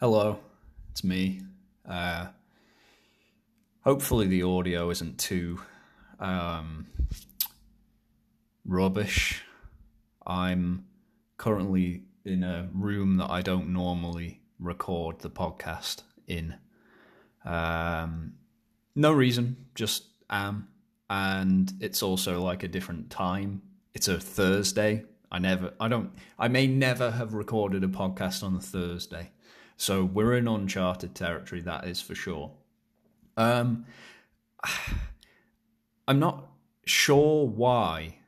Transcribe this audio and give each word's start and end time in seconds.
Hello, 0.00 0.38
it's 0.90 1.04
me. 1.04 1.42
Uh, 1.86 2.28
hopefully, 3.84 4.26
the 4.28 4.44
audio 4.44 4.88
isn't 4.88 5.18
too 5.18 5.60
um, 6.18 6.86
rubbish. 8.64 9.42
I'm 10.26 10.86
currently 11.36 12.04
in 12.24 12.44
a 12.44 12.70
room 12.72 13.18
that 13.18 13.28
I 13.28 13.42
don't 13.42 13.74
normally 13.74 14.40
record 14.58 15.18
the 15.18 15.28
podcast 15.28 16.00
in. 16.26 16.54
Um, 17.44 18.36
no 18.94 19.12
reason, 19.12 19.66
just 19.74 20.04
am. 20.30 20.68
And 21.10 21.70
it's 21.78 22.02
also 22.02 22.40
like 22.40 22.62
a 22.62 22.68
different 22.68 23.10
time. 23.10 23.60
It's 23.92 24.08
a 24.08 24.18
Thursday. 24.18 25.04
I 25.30 25.40
never, 25.40 25.74
I 25.78 25.88
don't, 25.88 26.12
I 26.38 26.48
may 26.48 26.66
never 26.66 27.10
have 27.10 27.34
recorded 27.34 27.84
a 27.84 27.88
podcast 27.88 28.42
on 28.42 28.56
a 28.56 28.60
Thursday. 28.60 29.32
So 29.80 30.04
we're 30.04 30.34
in 30.34 30.46
uncharted 30.46 31.14
territory, 31.14 31.62
that 31.62 31.86
is 31.86 32.02
for 32.02 32.14
sure. 32.14 32.52
Um, 33.38 33.86
I'm 36.06 36.18
not 36.18 36.50
sure 36.84 37.46
why 37.46 38.18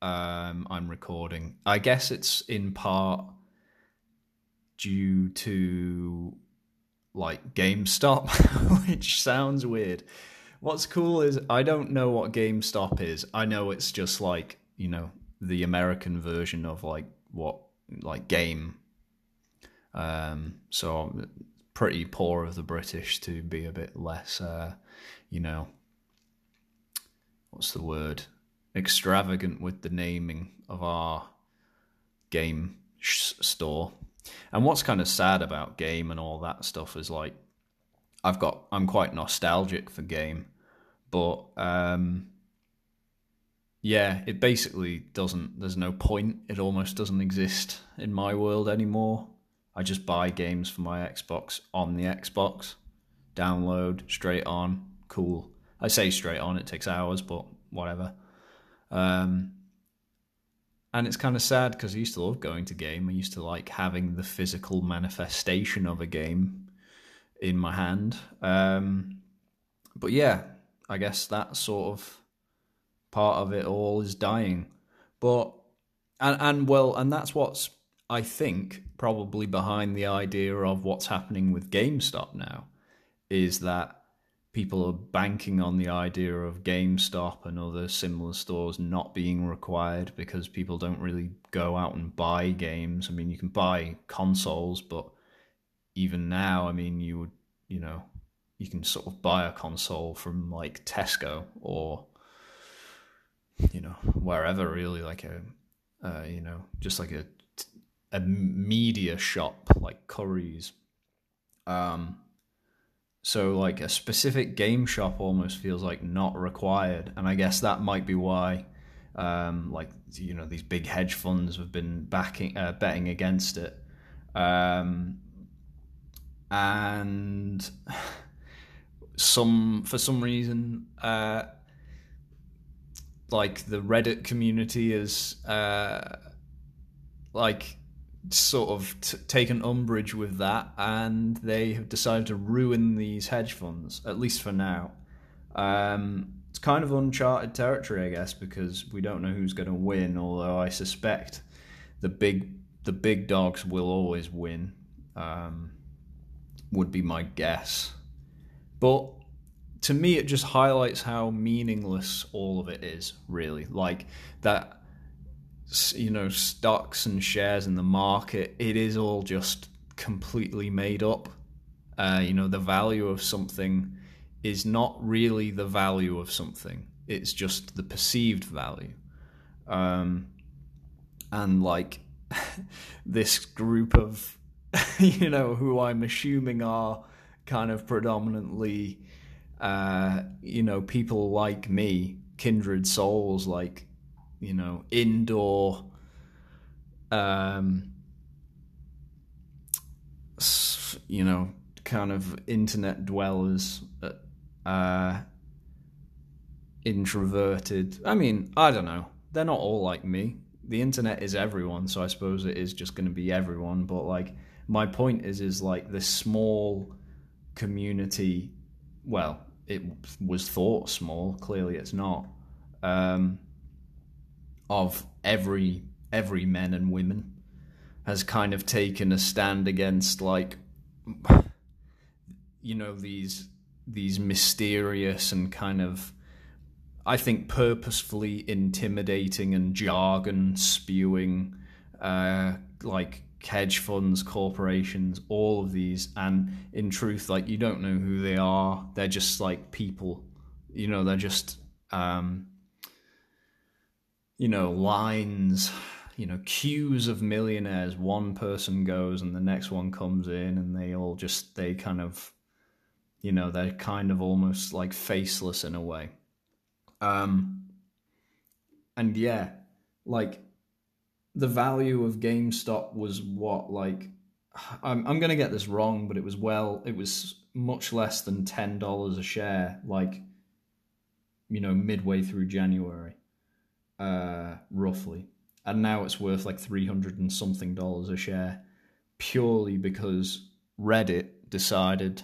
um, 0.00 0.66
I'm 0.70 0.88
recording. 0.88 1.56
I 1.66 1.78
guess 1.78 2.10
it's 2.10 2.40
in 2.40 2.72
part 2.72 3.22
due 4.78 5.28
to 5.28 6.34
like 7.12 7.52
GameStop, 7.52 8.30
which 8.88 9.22
sounds 9.22 9.66
weird. 9.66 10.04
What's 10.60 10.86
cool 10.86 11.20
is 11.20 11.38
I 11.50 11.64
don't 11.64 11.90
know 11.90 12.08
what 12.08 12.32
GameStop 12.32 13.02
is. 13.02 13.26
I 13.34 13.44
know 13.44 13.72
it's 13.72 13.92
just 13.92 14.22
like, 14.22 14.58
you 14.78 14.88
know, 14.88 15.10
the 15.42 15.64
American 15.64 16.18
version 16.18 16.64
of 16.64 16.82
like 16.82 17.04
what 17.30 17.58
like 18.00 18.26
game. 18.26 18.78
Um 19.98 20.60
so 20.70 21.26
pretty 21.74 22.04
poor 22.04 22.44
of 22.44 22.54
the 22.56 22.62
British 22.62 23.20
to 23.20 23.42
be 23.42 23.64
a 23.64 23.72
bit 23.72 23.94
less 23.94 24.40
uh, 24.40 24.72
you 25.30 25.38
know, 25.40 25.68
what's 27.50 27.72
the 27.72 27.82
word? 27.82 28.24
Extravagant 28.74 29.60
with 29.60 29.82
the 29.82 29.88
naming 29.88 30.50
of 30.68 30.82
our 30.82 31.28
game 32.30 32.78
sh- 32.98 33.34
store. 33.40 33.92
And 34.52 34.64
what's 34.64 34.82
kind 34.82 35.00
of 35.00 35.08
sad 35.08 35.40
about 35.42 35.78
game 35.78 36.10
and 36.10 36.18
all 36.18 36.40
that 36.40 36.64
stuff 36.64 36.96
is 36.96 37.10
like 37.10 37.34
I've 38.24 38.38
got 38.38 38.64
I'm 38.72 38.86
quite 38.86 39.14
nostalgic 39.14 39.88
for 39.88 40.02
game, 40.02 40.46
but 41.10 41.44
um 41.56 42.28
yeah, 43.80 44.22
it 44.26 44.40
basically 44.40 44.98
doesn't 44.98 45.60
there's 45.60 45.76
no 45.76 45.92
point. 45.92 46.38
It 46.48 46.58
almost 46.58 46.96
doesn't 46.96 47.20
exist 47.20 47.80
in 47.96 48.12
my 48.12 48.34
world 48.34 48.68
anymore. 48.68 49.28
I 49.78 49.84
just 49.84 50.04
buy 50.04 50.30
games 50.30 50.68
for 50.68 50.80
my 50.80 51.06
Xbox 51.06 51.60
on 51.72 51.94
the 51.94 52.02
Xbox, 52.02 52.74
download 53.36 54.10
straight 54.10 54.44
on, 54.44 54.84
cool. 55.06 55.52
I 55.80 55.86
say 55.86 56.10
straight 56.10 56.40
on, 56.40 56.56
it 56.56 56.66
takes 56.66 56.88
hours, 56.88 57.22
but 57.22 57.44
whatever. 57.70 58.12
Um 58.90 59.52
and 60.92 61.06
it's 61.06 61.16
kind 61.16 61.36
of 61.36 61.42
sad 61.42 61.70
because 61.72 61.94
I 61.94 61.98
used 61.98 62.14
to 62.14 62.22
love 62.22 62.40
going 62.40 62.64
to 62.64 62.74
game. 62.74 63.08
I 63.08 63.12
used 63.12 63.34
to 63.34 63.44
like 63.44 63.68
having 63.68 64.16
the 64.16 64.24
physical 64.24 64.82
manifestation 64.82 65.86
of 65.86 66.00
a 66.00 66.06
game 66.06 66.70
in 67.40 67.56
my 67.56 67.72
hand. 67.72 68.16
Um, 68.42 69.20
but 69.94 70.10
yeah, 70.10 70.42
I 70.88 70.98
guess 70.98 71.28
that 71.28 71.56
sort 71.56 71.92
of 71.92 72.18
part 73.12 73.36
of 73.36 73.52
it 73.52 73.64
all 73.64 74.00
is 74.00 74.16
dying. 74.16 74.66
But 75.20 75.52
and 76.18 76.36
and 76.40 76.68
well, 76.68 76.96
and 76.96 77.12
that's 77.12 77.32
what's 77.32 77.70
I 78.10 78.22
think 78.22 78.82
probably 78.96 79.46
behind 79.46 79.96
the 79.96 80.06
idea 80.06 80.54
of 80.56 80.84
what's 80.84 81.06
happening 81.06 81.52
with 81.52 81.70
GameStop 81.70 82.34
now 82.34 82.66
is 83.28 83.60
that 83.60 83.98
people 84.52 84.86
are 84.86 84.92
banking 84.92 85.60
on 85.60 85.76
the 85.76 85.88
idea 85.88 86.34
of 86.34 86.64
GameStop 86.64 87.44
and 87.44 87.58
other 87.58 87.86
similar 87.86 88.32
stores 88.32 88.78
not 88.78 89.14
being 89.14 89.46
required 89.46 90.12
because 90.16 90.48
people 90.48 90.78
don't 90.78 90.98
really 90.98 91.30
go 91.50 91.76
out 91.76 91.94
and 91.94 92.16
buy 92.16 92.50
games. 92.50 93.08
I 93.10 93.12
mean, 93.12 93.30
you 93.30 93.36
can 93.36 93.48
buy 93.48 93.96
consoles, 94.06 94.80
but 94.80 95.06
even 95.94 96.30
now, 96.30 96.66
I 96.66 96.72
mean, 96.72 97.00
you 97.00 97.18
would, 97.18 97.30
you 97.68 97.80
know, 97.80 98.02
you 98.58 98.68
can 98.68 98.82
sort 98.84 99.06
of 99.06 99.20
buy 99.20 99.46
a 99.46 99.52
console 99.52 100.14
from 100.14 100.50
like 100.50 100.84
Tesco 100.86 101.44
or, 101.60 102.06
you 103.72 103.82
know, 103.82 103.96
wherever 104.14 104.68
really, 104.68 105.02
like 105.02 105.24
a, 105.24 105.42
uh, 106.02 106.22
you 106.22 106.40
know, 106.40 106.64
just 106.80 106.98
like 106.98 107.12
a, 107.12 107.26
a 108.12 108.20
media 108.20 109.18
shop 109.18 109.70
like 109.80 110.06
Curry's. 110.06 110.72
Um, 111.66 112.18
so 113.22 113.58
like 113.58 113.80
a 113.80 113.88
specific 113.88 114.56
game 114.56 114.86
shop 114.86 115.20
almost 115.20 115.58
feels 115.58 115.82
like 115.82 116.02
not 116.02 116.36
required, 116.38 117.12
and 117.16 117.28
I 117.28 117.34
guess 117.34 117.60
that 117.60 117.82
might 117.82 118.06
be 118.06 118.14
why, 118.14 118.64
um, 119.16 119.72
like 119.72 119.90
you 120.14 120.34
know, 120.34 120.46
these 120.46 120.62
big 120.62 120.86
hedge 120.86 121.14
funds 121.14 121.56
have 121.56 121.70
been 121.70 122.04
backing 122.04 122.56
uh, 122.56 122.72
betting 122.72 123.08
against 123.08 123.58
it, 123.58 123.76
um, 124.34 125.18
and 126.50 127.70
some 129.16 129.82
for 129.82 129.98
some 129.98 130.22
reason, 130.22 130.86
uh, 131.02 131.42
like 133.30 133.66
the 133.66 133.82
Reddit 133.82 134.24
community 134.24 134.94
is 134.94 135.36
uh, 135.46 136.16
like 137.34 137.77
sort 138.30 138.70
of 138.70 139.00
t- 139.00 139.18
taken 139.28 139.62
umbrage 139.62 140.14
with 140.14 140.38
that, 140.38 140.72
and 140.76 141.36
they 141.38 141.72
have 141.74 141.88
decided 141.88 142.26
to 142.28 142.36
ruin 142.36 142.96
these 142.96 143.28
hedge 143.28 143.52
funds, 143.52 144.00
at 144.04 144.18
least 144.18 144.42
for 144.42 144.52
now. 144.52 144.92
Um, 145.54 146.34
it's 146.50 146.58
kind 146.58 146.84
of 146.84 146.92
uncharted 146.92 147.54
territory, 147.54 148.06
I 148.06 148.10
guess, 148.10 148.34
because 148.34 148.90
we 148.92 149.00
don't 149.00 149.22
know 149.22 149.32
who's 149.32 149.52
going 149.52 149.68
to 149.68 149.74
win. 149.74 150.18
Although 150.18 150.58
I 150.58 150.68
suspect 150.68 151.42
the 152.00 152.08
big 152.08 152.52
the 152.84 152.92
big 152.92 153.26
dogs 153.26 153.64
will 153.64 153.88
always 153.88 154.30
win. 154.30 154.72
Um, 155.16 155.72
would 156.70 156.92
be 156.92 157.02
my 157.02 157.22
guess, 157.22 157.92
but 158.78 159.10
to 159.82 159.94
me, 159.94 160.18
it 160.18 160.26
just 160.26 160.44
highlights 160.44 161.02
how 161.02 161.30
meaningless 161.30 162.26
all 162.32 162.60
of 162.60 162.68
it 162.68 162.84
is. 162.84 163.14
Really, 163.26 163.64
like 163.66 164.06
that 164.42 164.77
you 165.94 166.10
know 166.10 166.28
stocks 166.28 167.04
and 167.06 167.22
shares 167.22 167.66
in 167.66 167.74
the 167.74 167.82
market 167.82 168.56
it 168.58 168.74
is 168.76 168.96
all 168.96 169.22
just 169.22 169.68
completely 169.96 170.70
made 170.70 171.02
up. 171.02 171.28
Uh, 171.96 172.20
you 172.22 172.32
know 172.32 172.48
the 172.48 172.58
value 172.58 173.08
of 173.08 173.20
something 173.20 173.96
is 174.42 174.64
not 174.64 174.96
really 175.00 175.50
the 175.50 175.66
value 175.66 176.18
of 176.18 176.30
something 176.30 176.86
it's 177.08 177.32
just 177.32 177.74
the 177.74 177.82
perceived 177.82 178.44
value. 178.44 178.92
Um, 179.66 180.28
and 181.32 181.62
like 181.62 182.00
this 183.06 183.44
group 183.44 183.96
of 183.96 184.38
you 184.98 185.30
know 185.30 185.54
who 185.54 185.78
i'm 185.80 186.02
assuming 186.02 186.62
are 186.62 187.02
kind 187.46 187.70
of 187.70 187.86
predominantly 187.86 188.98
uh, 189.60 190.22
you 190.42 190.62
know 190.62 190.80
people 190.80 191.30
like 191.30 191.68
me 191.68 192.16
kindred 192.36 192.86
souls 192.86 193.46
like 193.46 193.86
you 194.40 194.54
know, 194.54 194.84
indoor 194.90 195.84
um 197.10 197.92
you 201.08 201.24
know, 201.24 201.50
kind 201.84 202.12
of 202.12 202.38
internet 202.46 203.04
dwellers 203.04 203.82
uh 204.64 205.20
introverted. 206.84 207.98
I 208.04 208.14
mean, 208.14 208.52
I 208.56 208.70
don't 208.70 208.84
know. 208.84 209.06
They're 209.32 209.44
not 209.44 209.58
all 209.58 209.82
like 209.82 210.04
me. 210.04 210.38
The 210.64 210.82
internet 210.82 211.22
is 211.22 211.34
everyone, 211.34 211.88
so 211.88 212.02
I 212.02 212.06
suppose 212.06 212.44
it 212.44 212.56
is 212.56 212.74
just 212.74 212.94
going 212.94 213.06
to 213.06 213.12
be 213.12 213.32
everyone, 213.32 213.84
but 213.84 214.02
like 214.02 214.34
my 214.68 214.86
point 214.86 215.24
is 215.24 215.40
is 215.40 215.62
like 215.62 215.90
this 215.90 216.06
small 216.06 216.94
community 217.54 218.52
well, 219.04 219.40
it 219.66 219.82
was 220.20 220.48
thought 220.48 220.90
small, 220.90 221.34
clearly 221.34 221.76
it's 221.76 221.94
not. 221.94 222.26
Um 222.82 223.38
of 224.68 225.04
every 225.24 225.82
every 226.12 226.46
men 226.46 226.74
and 226.74 226.90
women 226.90 227.34
has 228.06 228.22
kind 228.22 228.54
of 228.54 228.64
taken 228.64 229.12
a 229.12 229.18
stand 229.18 229.68
against 229.68 230.20
like 230.20 230.56
you 232.62 232.74
know 232.74 232.94
these 232.94 233.48
these 233.86 234.18
mysterious 234.18 235.32
and 235.32 235.50
kind 235.50 235.80
of 235.80 236.12
I 237.06 237.16
think 237.16 237.48
purposefully 237.48 238.44
intimidating 238.48 239.54
and 239.54 239.74
jargon 239.74 240.56
spewing 240.56 241.54
uh, 242.00 242.52
like 242.82 243.22
hedge 243.42 243.78
funds, 243.78 244.22
corporations, 244.22 245.20
all 245.28 245.62
of 245.62 245.72
these, 245.72 246.08
and 246.16 246.54
in 246.74 246.90
truth, 246.90 247.30
like 247.30 247.48
you 247.48 247.56
don't 247.56 247.80
know 247.80 247.96
who 247.96 248.20
they 248.20 248.36
are. 248.36 248.86
They're 248.94 249.08
just 249.08 249.40
like 249.40 249.70
people, 249.70 250.22
you 250.70 250.88
know. 250.88 251.02
They're 251.02 251.16
just 251.16 251.56
um, 251.92 252.48
you 254.38 254.48
know, 254.48 254.70
lines, 254.70 255.70
you 256.18 256.26
know 256.26 256.40
queues 256.44 257.06
of 257.06 257.22
millionaires. 257.22 257.96
One 257.96 258.34
person 258.34 258.84
goes 258.84 259.22
and 259.22 259.34
the 259.34 259.40
next 259.40 259.70
one 259.70 259.92
comes 259.92 260.26
in 260.26 260.58
and 260.58 260.76
they 260.76 260.94
all 260.94 261.14
just 261.14 261.54
they 261.54 261.74
kind 261.74 262.00
of 262.00 262.32
you 263.22 263.30
know 263.30 263.50
they're 263.52 263.72
kind 263.72 264.10
of 264.10 264.20
almost 264.20 264.72
like 264.72 264.92
faceless 264.92 265.62
in 265.62 265.76
a 265.76 265.80
way. 265.80 266.10
Um 267.00 267.66
and 268.96 269.16
yeah 269.16 269.50
like 270.04 270.42
the 271.36 271.46
value 271.46 272.04
of 272.04 272.16
GameStop 272.16 272.96
was 272.96 273.22
what 273.22 273.72
like 273.72 274.08
I'm 274.82 275.06
I'm 275.06 275.20
going 275.20 275.30
to 275.30 275.36
get 275.36 275.52
this 275.52 275.68
wrong 275.68 276.08
but 276.08 276.16
it 276.16 276.24
was 276.24 276.36
well 276.36 276.82
it 276.84 276.96
was 276.96 277.36
much 277.54 277.92
less 277.92 278.22
than 278.22 278.44
$10 278.44 279.18
a 279.18 279.22
share 279.22 279.80
like 279.86 280.20
you 281.48 281.60
know 281.60 281.74
midway 281.74 282.22
through 282.22 282.46
January 282.46 283.14
uh 283.98 284.54
roughly 284.70 285.26
and 285.64 285.82
now 285.82 286.04
it's 286.04 286.20
worth 286.20 286.46
like 286.46 286.58
300 286.58 287.18
and 287.18 287.32
something 287.32 287.74
dollars 287.74 288.08
a 288.08 288.16
share 288.16 288.62
purely 289.18 289.76
because 289.76 290.48
Reddit 290.80 291.28
decided 291.48 292.22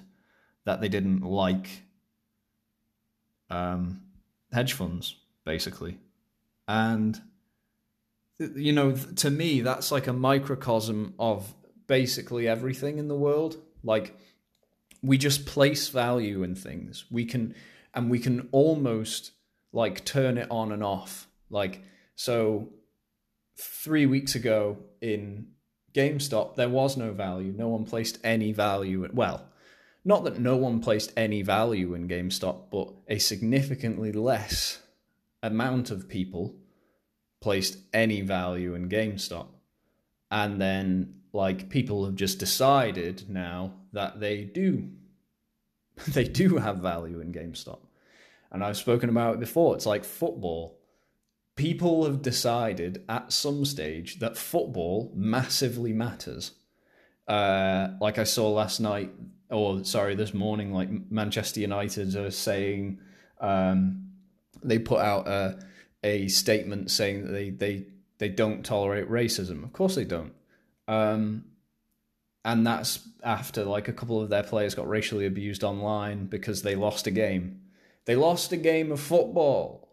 that 0.65 0.81
they 0.81 0.89
didn't 0.89 1.23
like 1.23 1.69
um, 3.51 4.03
hedge 4.53 4.73
funds, 4.73 5.17
basically. 5.45 5.99
And, 6.67 7.21
you 8.39 8.73
know, 8.73 8.93
to 8.93 9.31
me, 9.31 9.61
that's 9.61 9.93
like 9.93 10.07
a 10.07 10.13
microcosm 10.13 11.15
of 11.19 11.55
basically 11.87 12.49
everything 12.49 12.99
in 12.99 13.09
the 13.09 13.17
world. 13.17 13.57
Like, 13.83 14.17
we 15.03 15.19
just 15.19 15.45
place 15.45 15.89
value 15.89 16.43
in 16.43 16.55
things. 16.55 17.05
We 17.11 17.27
can, 17.27 17.55
and 17.93 18.11
we 18.11 18.19
can 18.19 18.49
almost 18.53 19.33
like 19.73 20.05
turn 20.05 20.39
it 20.39 20.51
on 20.51 20.73
and 20.73 20.83
off. 20.83 21.29
Like, 21.55 21.83
so 22.17 22.71
three 23.57 24.07
weeks 24.07 24.35
ago 24.35 24.79
in 25.01 25.47
GameStop, 25.95 26.57
there 26.57 26.69
was 26.69 26.97
no 26.97 27.13
value. 27.13 27.55
No 27.57 27.69
one 27.69 27.85
placed 27.85 28.19
any 28.25 28.51
value. 28.51 29.09
Well, 29.15 29.47
not 30.05 30.25
that 30.25 30.41
no 30.41 30.57
one 30.57 30.81
placed 30.81 31.13
any 31.17 31.43
value 31.43 31.95
in 31.95 32.09
GameStop, 32.09 32.71
but 32.73 32.93
a 33.09 33.19
significantly 33.19 34.11
less 34.11 34.83
amount 35.45 35.93
of 35.93 36.09
people 36.09 36.57
placed 37.41 37.79
any 37.93 38.21
value 38.21 38.75
in 38.75 38.89
GameStop. 38.89 39.47
And 40.33 40.61
then, 40.61 41.21
like, 41.33 41.69
people 41.69 42.05
have 42.05 42.17
just 42.17 42.41
decided 42.41 43.31
now 43.31 43.75
that 43.93 44.19
they 44.19 44.43
do. 44.43 44.91
they 46.09 46.25
do 46.25 46.57
have 46.57 46.79
value 46.79 47.21
in 47.21 47.33
GameStop. 47.33 47.79
And 48.51 48.65
I've 48.65 48.77
spoken 48.77 49.09
about 49.09 49.35
it 49.35 49.41
before. 49.41 49.77
It's 49.77 49.87
like 49.87 50.05
football. 50.05 50.81
People 51.57 52.05
have 52.05 52.23
decided 52.23 53.05
at 53.09 53.33
some 53.33 53.65
stage 53.65 54.19
that 54.19 54.37
football 54.37 55.13
massively 55.15 55.93
matters. 55.93 56.53
Uh, 57.29 57.89
like 58.01 58.19
I 58.19 58.25
saw 58.25 58.51
last 58.51 58.81
night, 58.81 59.11
or 59.51 59.85
sorry, 59.85 60.15
this 60.15 60.35
morning, 60.35 60.73
like 60.73 60.89
Manchester 61.11 61.61
United 61.61 62.17
are 62.17 62.31
saying 62.31 62.99
um, 63.41 64.11
they 64.63 64.79
put 64.79 65.01
out 65.01 65.29
a, 65.29 65.59
a 66.03 66.29
statement 66.29 66.91
saying 66.91 67.23
that 67.23 67.33
they, 67.33 67.51
they 67.51 67.87
they 68.19 68.29
don't 68.29 68.65
tolerate 68.65 69.09
racism. 69.09 69.65
Of 69.65 69.73
course 69.73 69.95
they 69.95 70.05
don't. 70.05 70.33
Um, 70.87 71.45
and 72.45 72.67
that's 72.67 73.09
after 73.23 73.65
like 73.65 73.89
a 73.89 73.93
couple 73.93 74.21
of 74.21 74.29
their 74.29 74.43
players 74.43 74.75
got 74.75 74.89
racially 74.89 75.27
abused 75.27 75.65
online 75.65 76.27
because 76.27 76.63
they 76.63 76.75
lost 76.75 77.07
a 77.07 77.11
game. 77.11 77.61
They 78.05 78.17
lost 78.17 78.53
a 78.53 78.57
game 78.57 78.93
of 78.93 79.01
football. 79.01 79.84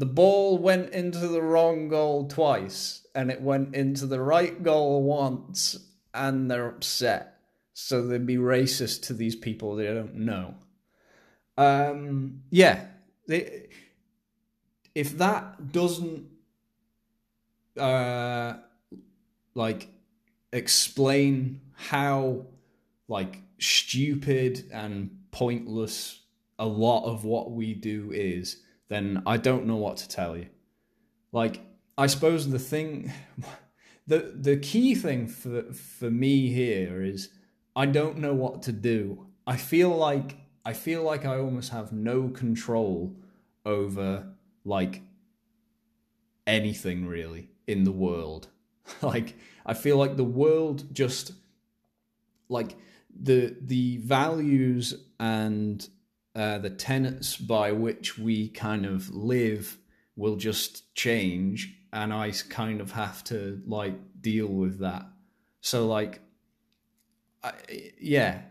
The 0.00 0.06
ball 0.06 0.56
went 0.56 0.94
into 0.94 1.28
the 1.28 1.42
wrong 1.42 1.88
goal 1.88 2.26
twice 2.26 3.06
and 3.14 3.30
it 3.30 3.42
went 3.42 3.74
into 3.74 4.06
the 4.06 4.18
right 4.18 4.62
goal 4.62 5.02
once 5.02 5.76
and 6.14 6.50
they're 6.50 6.68
upset 6.68 7.36
so 7.74 8.06
they'd 8.06 8.24
be 8.24 8.36
racist 8.36 9.02
to 9.08 9.12
these 9.12 9.36
people 9.36 9.76
they 9.76 9.92
don't 9.92 10.14
know. 10.14 10.54
Um, 11.58 12.44
yeah, 12.48 12.86
they, 13.28 13.68
if 14.94 15.18
that 15.18 15.70
doesn't 15.70 16.28
uh, 17.76 18.54
like 19.54 19.86
explain 20.50 21.60
how 21.74 22.46
like 23.06 23.42
stupid 23.58 24.64
and 24.72 25.10
pointless 25.30 26.22
a 26.58 26.66
lot 26.66 27.04
of 27.04 27.26
what 27.26 27.50
we 27.50 27.74
do 27.74 28.12
is, 28.14 28.62
then 28.90 29.22
I 29.24 29.36
don't 29.36 29.66
know 29.66 29.76
what 29.76 29.96
to 29.98 30.08
tell 30.08 30.36
you. 30.36 30.48
Like, 31.32 31.60
I 31.96 32.08
suppose 32.08 32.50
the 32.50 32.58
thing, 32.58 33.12
the 34.06 34.34
the 34.34 34.56
key 34.58 34.94
thing 34.94 35.28
for 35.28 35.72
for 35.72 36.10
me 36.10 36.48
here 36.48 37.02
is 37.02 37.30
I 37.74 37.86
don't 37.86 38.18
know 38.18 38.34
what 38.34 38.62
to 38.64 38.72
do. 38.72 39.26
I 39.46 39.56
feel 39.56 39.90
like 39.96 40.36
I 40.66 40.72
feel 40.74 41.02
like 41.02 41.24
I 41.24 41.38
almost 41.38 41.70
have 41.70 41.92
no 41.92 42.28
control 42.28 43.16
over 43.64 44.26
like 44.64 45.02
anything 46.46 47.06
really 47.06 47.48
in 47.68 47.84
the 47.84 47.92
world. 47.92 48.48
like 49.02 49.36
I 49.64 49.74
feel 49.74 49.98
like 49.98 50.16
the 50.16 50.24
world 50.24 50.92
just 50.92 51.32
like 52.48 52.76
the 53.22 53.56
the 53.60 53.98
values 53.98 54.94
and 55.20 55.88
uh, 56.34 56.58
the 56.58 56.70
tenets 56.70 57.36
by 57.36 57.72
which 57.72 58.18
we 58.18 58.48
kind 58.48 58.86
of 58.86 59.14
live 59.14 59.78
will 60.16 60.36
just 60.36 60.94
change 60.94 61.76
and 61.92 62.12
I 62.12 62.32
kind 62.48 62.80
of 62.80 62.92
have 62.92 63.24
to 63.24 63.60
like 63.66 63.94
deal 64.20 64.46
with 64.46 64.80
that. 64.80 65.06
So 65.60 65.86
like 65.86 66.20
I, 67.42 67.52
yeah, 67.98 68.42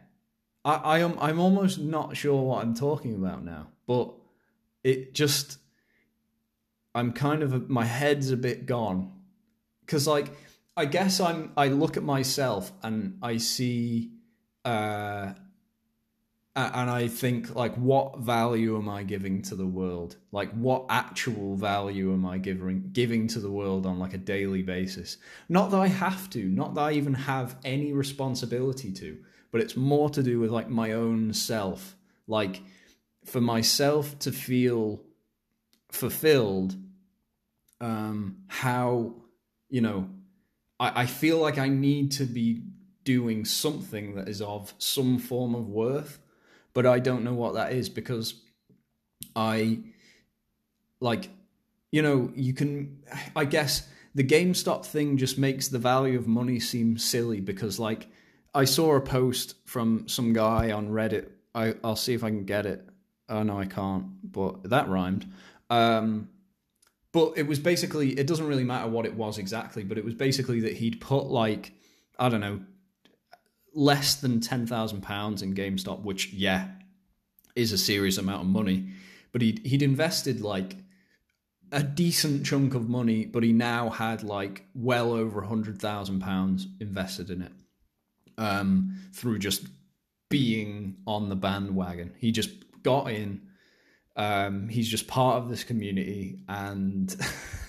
I, 0.66 0.74
I 0.76 1.00
am. 1.00 1.18
I'm 1.20 1.40
almost 1.40 1.80
not 1.80 2.18
sure 2.18 2.42
what 2.42 2.64
I'm 2.64 2.74
talking 2.74 3.16
about 3.16 3.44
now, 3.44 3.68
but 3.88 4.14
it 4.84 5.14
just. 5.14 5.58
I'm 6.96 7.14
kind 7.14 7.44
of 7.44 7.54
a, 7.54 7.60
my 7.60 7.86
head's 7.86 8.32
a 8.32 8.38
bit 8.38 8.66
gone 8.66 9.12
because 9.82 10.08
like 10.08 10.32
I 10.76 10.86
guess 10.86 11.20
I'm 11.20 11.52
I 11.56 11.68
look 11.68 11.98
at 11.98 12.04
myself 12.04 12.72
and 12.82 13.20
I 13.22 13.38
see 13.38 14.14
uh 14.66 15.34
and 16.56 16.90
I 16.90 17.08
think 17.08 17.56
like 17.56 17.76
what 17.76 18.20
value 18.20 18.76
am 18.78 18.90
I 18.90 19.04
giving 19.04 19.42
to 19.44 19.56
the 19.56 19.68
world? 19.68 20.18
Like 20.32 20.52
what 20.52 20.86
actual 20.90 21.56
value 21.56 22.12
am 22.12 22.26
I 22.26 22.38
giving 22.38 22.90
giving 22.92 23.28
to 23.30 23.40
the 23.40 23.52
world 23.52 23.86
on 23.86 24.00
like 24.00 24.14
a 24.14 24.18
daily 24.18 24.64
basis? 24.64 25.18
Not 25.48 25.72
that 25.72 25.80
I 25.80 25.88
have 25.88 26.30
to, 26.32 26.44
not 26.44 26.76
that 26.76 26.82
I 26.82 26.92
even 26.94 27.14
have 27.14 27.56
any 27.64 27.94
responsibility 27.94 28.92
to, 28.94 29.18
but 29.52 29.62
it's 29.62 29.78
more 29.78 30.10
to 30.10 30.24
do 30.24 30.40
with 30.40 30.52
like 30.52 30.70
my 30.70 30.94
own 30.94 31.34
self. 31.34 31.96
Like 32.28 32.62
for 33.26 33.42
myself 33.42 34.18
to 34.20 34.32
feel 34.32 35.02
fulfilled 35.92 36.76
um 37.82 38.38
how 38.48 39.16
you 39.70 39.82
know 39.82 40.08
I, 40.80 41.04
I 41.04 41.06
feel 41.06 41.40
like 41.40 41.58
I 41.58 41.70
need 41.70 42.12
to 42.14 42.26
be 42.26 42.64
doing 43.04 43.46
something 43.46 44.16
that 44.16 44.28
is 44.28 44.42
of 44.42 44.74
some 44.78 45.18
form 45.18 45.56
of 45.56 45.68
worth 45.68 46.20
but 46.74 46.86
I 46.86 47.00
don't 47.00 47.24
know 47.24 47.34
what 47.34 47.56
that 47.56 47.74
is 47.74 47.90
because 47.90 48.34
I 49.36 49.80
like 51.00 51.30
you 51.92 52.02
know 52.02 52.32
you 52.36 52.54
can 52.54 53.04
I 53.36 53.46
guess 53.46 53.88
the 54.16 54.24
GameStop 54.24 54.86
thing 54.86 55.18
just 55.18 55.38
makes 55.38 55.68
the 55.68 55.80
value 55.80 56.18
of 56.18 56.28
money 56.28 56.60
seem 56.60 56.98
silly 56.98 57.40
because 57.40 57.80
like 57.80 58.08
I 58.54 58.66
saw 58.66 58.96
a 58.96 59.02
post 59.02 59.56
from 59.66 60.08
some 60.08 60.34
guy 60.34 60.72
on 60.72 60.90
Reddit. 60.90 61.30
I, 61.54 61.76
I'll 61.84 61.96
see 61.96 62.14
if 62.14 62.24
I 62.24 62.30
can 62.30 62.46
get 62.46 62.66
it. 62.66 62.88
Oh 63.28 63.44
no, 63.44 63.60
I 63.60 63.66
can't. 63.66 64.06
But 64.24 64.70
that 64.70 64.90
rhymed. 64.90 65.32
Um, 65.70 66.30
but 67.12 67.34
it 67.38 67.48
was 67.48 67.60
basically 67.60 68.18
it 68.20 68.28
doesn't 68.28 68.48
really 68.48 68.64
matter 68.64 68.88
what 68.90 69.06
it 69.06 69.14
was 69.14 69.38
exactly, 69.38 69.84
but 69.84 69.98
it 69.98 70.06
was 70.06 70.16
basically 70.16 70.62
that 70.62 70.74
he'd 70.74 71.00
put 71.00 71.26
like 71.26 71.74
I 72.18 72.30
don't 72.30 72.42
know 72.42 72.62
less 73.80 74.16
than 74.16 74.42
ten 74.42 74.68
thousand 74.68 75.02
pounds 75.02 75.42
in 75.42 75.56
GameStop, 75.56 76.02
which 76.02 76.34
yeah, 76.34 76.68
is 77.56 77.72
a 77.72 77.78
serious 77.78 78.18
amount 78.18 78.42
of 78.42 78.48
money. 78.48 78.90
But 79.32 79.42
he'd 79.42 79.66
he'd 79.66 79.82
invested 79.82 80.42
like 80.42 80.76
a 81.72 81.82
decent 81.82 82.46
chunk 82.46 82.74
of 82.76 82.90
money, 82.90 83.26
but 83.26 83.44
he 83.44 83.54
now 83.54 83.90
had 83.90 84.24
like 84.24 84.66
well 84.76 85.14
over 85.14 85.42
a 85.42 85.48
hundred 85.48 85.80
thousand 85.80 86.20
pounds 86.20 86.68
invested 86.80 87.30
in 87.30 87.42
it 87.42 87.52
um, 88.38 88.98
through 89.14 89.40
just 89.40 89.66
being 90.30 90.98
on 91.08 91.30
the 91.30 91.36
bandwagon. 91.36 92.14
He 92.18 92.32
just 92.32 92.50
got 92.84 93.10
in. 93.12 93.42
Um, 94.16 94.68
he's 94.68 94.90
just 94.90 95.08
part 95.08 95.38
of 95.38 95.48
this 95.48 95.64
community, 95.64 96.44
and 96.50 97.16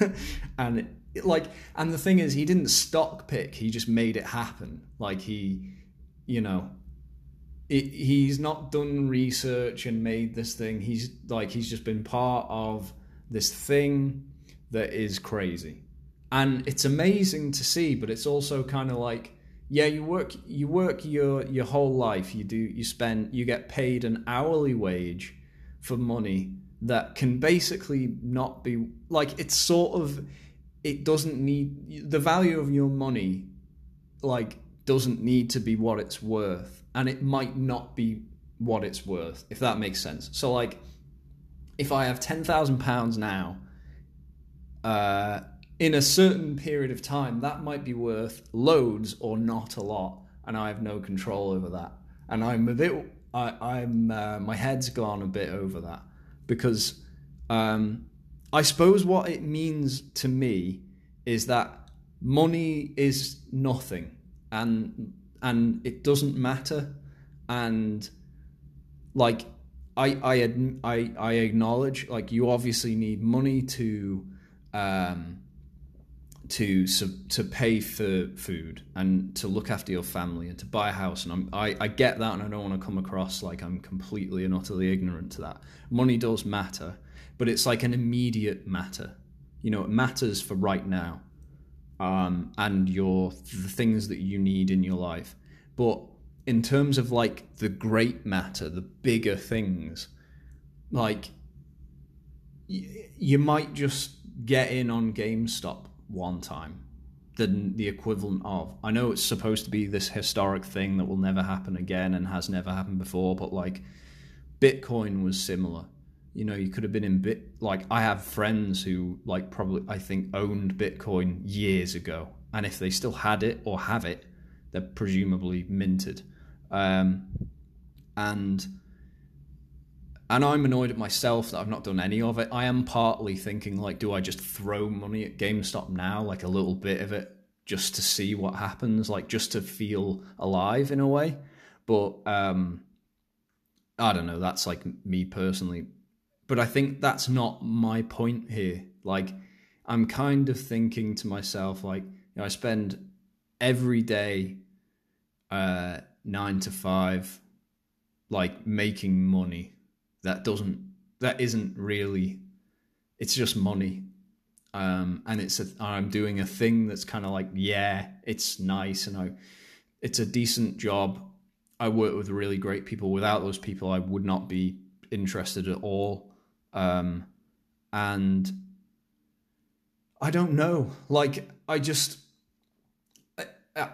and 0.58 0.88
it, 1.14 1.24
like, 1.24 1.44
and 1.76 1.92
the 1.92 1.98
thing 1.98 2.18
is, 2.18 2.32
he 2.32 2.44
didn't 2.44 2.68
stock 2.68 3.28
pick. 3.28 3.54
He 3.54 3.70
just 3.70 3.88
made 3.88 4.16
it 4.16 4.24
happen. 4.24 4.82
Like 4.98 5.20
he 5.20 5.70
you 6.30 6.40
know, 6.40 6.70
it, 7.68 7.84
he's 7.84 8.38
not 8.38 8.72
done 8.72 9.08
research 9.08 9.86
and 9.86 10.02
made 10.02 10.34
this 10.34 10.54
thing. 10.54 10.80
He's 10.80 11.10
like 11.28 11.50
he's 11.50 11.68
just 11.68 11.84
been 11.84 12.04
part 12.04 12.46
of 12.48 12.92
this 13.30 13.52
thing 13.52 14.30
that 14.70 14.92
is 14.92 15.18
crazy, 15.18 15.82
and 16.32 16.66
it's 16.66 16.84
amazing 16.84 17.52
to 17.52 17.64
see 17.64 17.94
but 17.94 18.10
it's 18.10 18.26
also 18.26 18.62
kind 18.62 18.90
of 18.90 18.96
like 18.96 19.32
yeah 19.68 19.86
you 19.86 20.02
work 20.04 20.32
you 20.46 20.66
work 20.66 21.04
your 21.04 21.44
your 21.46 21.64
whole 21.64 21.94
life 21.94 22.34
you 22.34 22.44
do 22.44 22.56
you 22.56 22.84
spend 22.84 23.32
you 23.32 23.44
get 23.44 23.68
paid 23.68 24.04
an 24.04 24.24
hourly 24.26 24.74
wage 24.74 25.34
for 25.80 25.96
money 25.96 26.52
that 26.82 27.14
can 27.14 27.38
basically 27.38 28.16
not 28.22 28.64
be 28.64 28.86
like 29.08 29.38
it's 29.38 29.54
sort 29.54 30.00
of 30.00 30.26
it 30.82 31.04
doesn't 31.04 31.38
need 31.38 32.10
the 32.10 32.18
value 32.18 32.58
of 32.58 32.70
your 32.70 32.88
money 32.88 33.44
like 34.22 34.58
doesn't 34.90 35.22
need 35.22 35.50
to 35.50 35.60
be 35.60 35.76
what 35.76 36.00
it's 36.00 36.20
worth 36.20 36.82
and 36.96 37.08
it 37.08 37.22
might 37.22 37.56
not 37.56 37.94
be 37.94 38.20
what 38.58 38.82
it's 38.82 39.06
worth 39.06 39.44
if 39.48 39.60
that 39.60 39.78
makes 39.78 40.00
sense. 40.00 40.28
So 40.32 40.52
like 40.52 40.78
if 41.78 41.92
i 41.92 42.06
have 42.06 42.18
10,000 42.18 42.78
pounds 42.78 43.16
now 43.16 43.56
uh 44.82 45.40
in 45.78 45.94
a 45.94 46.02
certain 46.02 46.56
period 46.56 46.90
of 46.90 47.00
time 47.00 47.40
that 47.40 47.62
might 47.62 47.84
be 47.84 47.94
worth 47.94 48.42
loads 48.52 49.14
or 49.20 49.38
not 49.38 49.76
a 49.76 49.80
lot 49.80 50.18
and 50.44 50.56
i 50.56 50.66
have 50.66 50.82
no 50.82 50.98
control 50.98 51.52
over 51.52 51.68
that. 51.68 51.92
And 52.28 52.42
i'm 52.42 52.68
a 52.68 52.74
bit 52.74 52.92
I, 53.32 53.82
am 53.82 54.10
uh, 54.10 54.40
my 54.40 54.56
head's 54.56 54.88
gone 54.88 55.22
a 55.22 55.26
bit 55.38 55.50
over 55.50 55.80
that 55.82 56.02
because 56.48 57.00
um, 57.48 58.06
I 58.52 58.62
suppose 58.62 59.04
what 59.04 59.28
it 59.28 59.42
means 59.42 60.00
to 60.22 60.26
me 60.26 60.80
is 61.24 61.46
that 61.46 61.68
money 62.20 62.92
is 62.96 63.36
nothing 63.52 64.16
and 64.52 65.12
and 65.42 65.80
it 65.84 66.04
doesn't 66.04 66.36
matter 66.36 66.94
and 67.48 68.08
like 69.14 69.44
I 69.96 70.18
I 70.22 70.74
I 70.84 71.10
I 71.18 71.32
acknowledge 71.34 72.08
like 72.08 72.32
you 72.32 72.50
obviously 72.50 72.94
need 72.94 73.22
money 73.22 73.62
to 73.62 74.26
um 74.72 75.40
to 76.50 76.86
to 76.86 77.44
pay 77.44 77.80
for 77.80 78.28
food 78.36 78.82
and 78.94 79.34
to 79.36 79.46
look 79.48 79.70
after 79.70 79.92
your 79.92 80.02
family 80.02 80.48
and 80.48 80.58
to 80.58 80.66
buy 80.66 80.88
a 80.90 80.92
house 80.92 81.24
and 81.24 81.32
I'm, 81.32 81.48
I 81.52 81.76
I 81.80 81.88
get 81.88 82.18
that 82.18 82.34
and 82.34 82.42
I 82.42 82.48
don't 82.48 82.68
want 82.68 82.80
to 82.80 82.84
come 82.84 82.98
across 82.98 83.42
like 83.42 83.62
I'm 83.62 83.78
completely 83.78 84.44
and 84.44 84.54
utterly 84.54 84.92
ignorant 84.92 85.32
to 85.32 85.42
that. 85.42 85.62
Money 85.90 86.16
does 86.16 86.44
matter, 86.44 86.96
but 87.38 87.48
it's 87.48 87.66
like 87.66 87.82
an 87.82 87.94
immediate 87.94 88.66
matter. 88.66 89.12
You 89.62 89.70
know, 89.70 89.84
it 89.84 89.90
matters 89.90 90.40
for 90.40 90.54
right 90.54 90.86
now, 90.86 91.20
um, 92.00 92.52
and 92.58 92.88
your 92.88 93.30
the 93.30 93.68
things 93.68 94.08
that 94.08 94.18
you 94.18 94.38
need 94.38 94.70
in 94.70 94.82
your 94.82 94.96
life. 94.96 95.36
But 95.76 96.00
in 96.46 96.62
terms 96.62 96.98
of 96.98 97.12
like 97.12 97.56
the 97.56 97.68
great 97.68 98.24
matter, 98.26 98.68
the 98.68 98.80
bigger 98.80 99.36
things, 99.36 100.08
like 100.90 101.30
y- 102.68 103.10
you 103.16 103.38
might 103.38 103.74
just 103.74 104.16
get 104.46 104.72
in 104.72 104.90
on 104.90 105.12
GameStop 105.12 105.84
one 106.08 106.40
time 106.40 106.86
than 107.36 107.76
the 107.76 107.86
equivalent 107.86 108.42
of. 108.44 108.74
I 108.82 108.90
know 108.90 109.12
it's 109.12 109.22
supposed 109.22 109.64
to 109.66 109.70
be 109.70 109.86
this 109.86 110.08
historic 110.08 110.64
thing 110.64 110.96
that 110.96 111.04
will 111.04 111.18
never 111.18 111.42
happen 111.42 111.76
again 111.76 112.14
and 112.14 112.26
has 112.28 112.48
never 112.48 112.70
happened 112.70 112.98
before, 112.98 113.36
but 113.36 113.52
like 113.52 113.82
Bitcoin 114.58 115.22
was 115.22 115.38
similar. 115.38 115.84
You 116.34 116.44
know, 116.44 116.54
you 116.54 116.68
could 116.68 116.84
have 116.84 116.92
been 116.92 117.04
in 117.04 117.18
bit 117.18 117.60
like 117.60 117.82
I 117.90 118.02
have 118.02 118.22
friends 118.22 118.82
who 118.82 119.18
like 119.24 119.50
probably 119.50 119.82
I 119.88 119.98
think 119.98 120.34
owned 120.34 120.74
Bitcoin 120.74 121.40
years 121.44 121.94
ago, 121.94 122.28
and 122.52 122.64
if 122.64 122.78
they 122.78 122.90
still 122.90 123.12
had 123.12 123.42
it 123.42 123.60
or 123.64 123.80
have 123.80 124.04
it, 124.04 124.26
they're 124.72 124.80
presumably 124.80 125.64
minted. 125.68 126.22
Um, 126.70 127.26
and 128.16 128.66
and 130.30 130.44
I'm 130.44 130.64
annoyed 130.64 130.90
at 130.90 130.96
myself 130.96 131.50
that 131.50 131.58
I've 131.58 131.68
not 131.68 131.82
done 131.82 131.98
any 131.98 132.22
of 132.22 132.38
it. 132.38 132.48
I 132.52 132.66
am 132.66 132.84
partly 132.84 133.34
thinking 133.34 133.76
like, 133.76 133.98
do 133.98 134.12
I 134.12 134.20
just 134.20 134.40
throw 134.40 134.88
money 134.88 135.24
at 135.24 135.38
GameStop 135.38 135.88
now, 135.88 136.22
like 136.22 136.44
a 136.44 136.48
little 136.48 136.76
bit 136.76 137.00
of 137.00 137.12
it, 137.12 137.34
just 137.66 137.96
to 137.96 138.02
see 138.02 138.36
what 138.36 138.54
happens, 138.54 139.10
like 139.10 139.26
just 139.26 139.52
to 139.52 139.60
feel 139.60 140.22
alive 140.38 140.92
in 140.92 141.00
a 141.00 141.08
way. 141.08 141.36
But 141.84 142.18
um, 142.26 142.82
I 143.98 144.12
don't 144.12 144.26
know. 144.26 144.38
That's 144.38 144.68
like 144.68 144.82
me 145.04 145.24
personally, 145.24 145.86
but 146.50 146.58
I 146.58 146.66
think 146.66 147.00
that's 147.00 147.28
not 147.28 147.64
my 147.64 148.02
point 148.02 148.50
here. 148.50 148.82
Like, 149.04 149.32
I'm 149.86 150.06
kind 150.06 150.48
of 150.48 150.58
thinking 150.58 151.14
to 151.14 151.28
myself, 151.28 151.84
like, 151.84 152.02
you 152.02 152.10
know, 152.34 152.42
I 152.42 152.48
spend 152.48 153.08
every 153.60 154.02
day 154.02 154.56
uh, 155.52 155.98
nine 156.24 156.58
to 156.58 156.72
five, 156.72 157.40
like 158.30 158.66
making 158.66 159.24
money. 159.24 159.74
That 160.24 160.42
doesn't 160.42 160.92
that 161.20 161.40
isn't 161.40 161.78
really 161.78 162.40
it's 163.20 163.36
just 163.36 163.54
money. 163.54 164.02
Um, 164.74 165.22
and 165.26 165.40
it's 165.40 165.60
a, 165.60 165.66
I'm 165.78 166.08
doing 166.08 166.40
a 166.40 166.46
thing 166.46 166.88
that's 166.88 167.04
kind 167.04 167.24
of 167.24 167.30
like 167.30 167.50
yeah 167.54 168.08
it's 168.24 168.58
nice 168.58 169.06
and 169.06 169.16
I 169.16 169.30
it's 170.02 170.18
a 170.18 170.26
decent 170.26 170.78
job. 170.78 171.20
I 171.78 171.90
work 171.90 172.16
with 172.16 172.28
really 172.28 172.58
great 172.58 172.86
people. 172.86 173.12
Without 173.12 173.40
those 173.40 173.56
people 173.56 173.88
I 173.92 174.00
would 174.00 174.24
not 174.24 174.48
be 174.48 174.80
interested 175.12 175.68
at 175.68 175.78
all 175.82 176.29
um, 176.72 177.26
and 177.92 178.50
I 180.20 180.30
don't 180.30 180.52
know 180.52 180.90
like 181.08 181.48
I 181.68 181.78
just 181.78 182.18
I, 183.38 183.46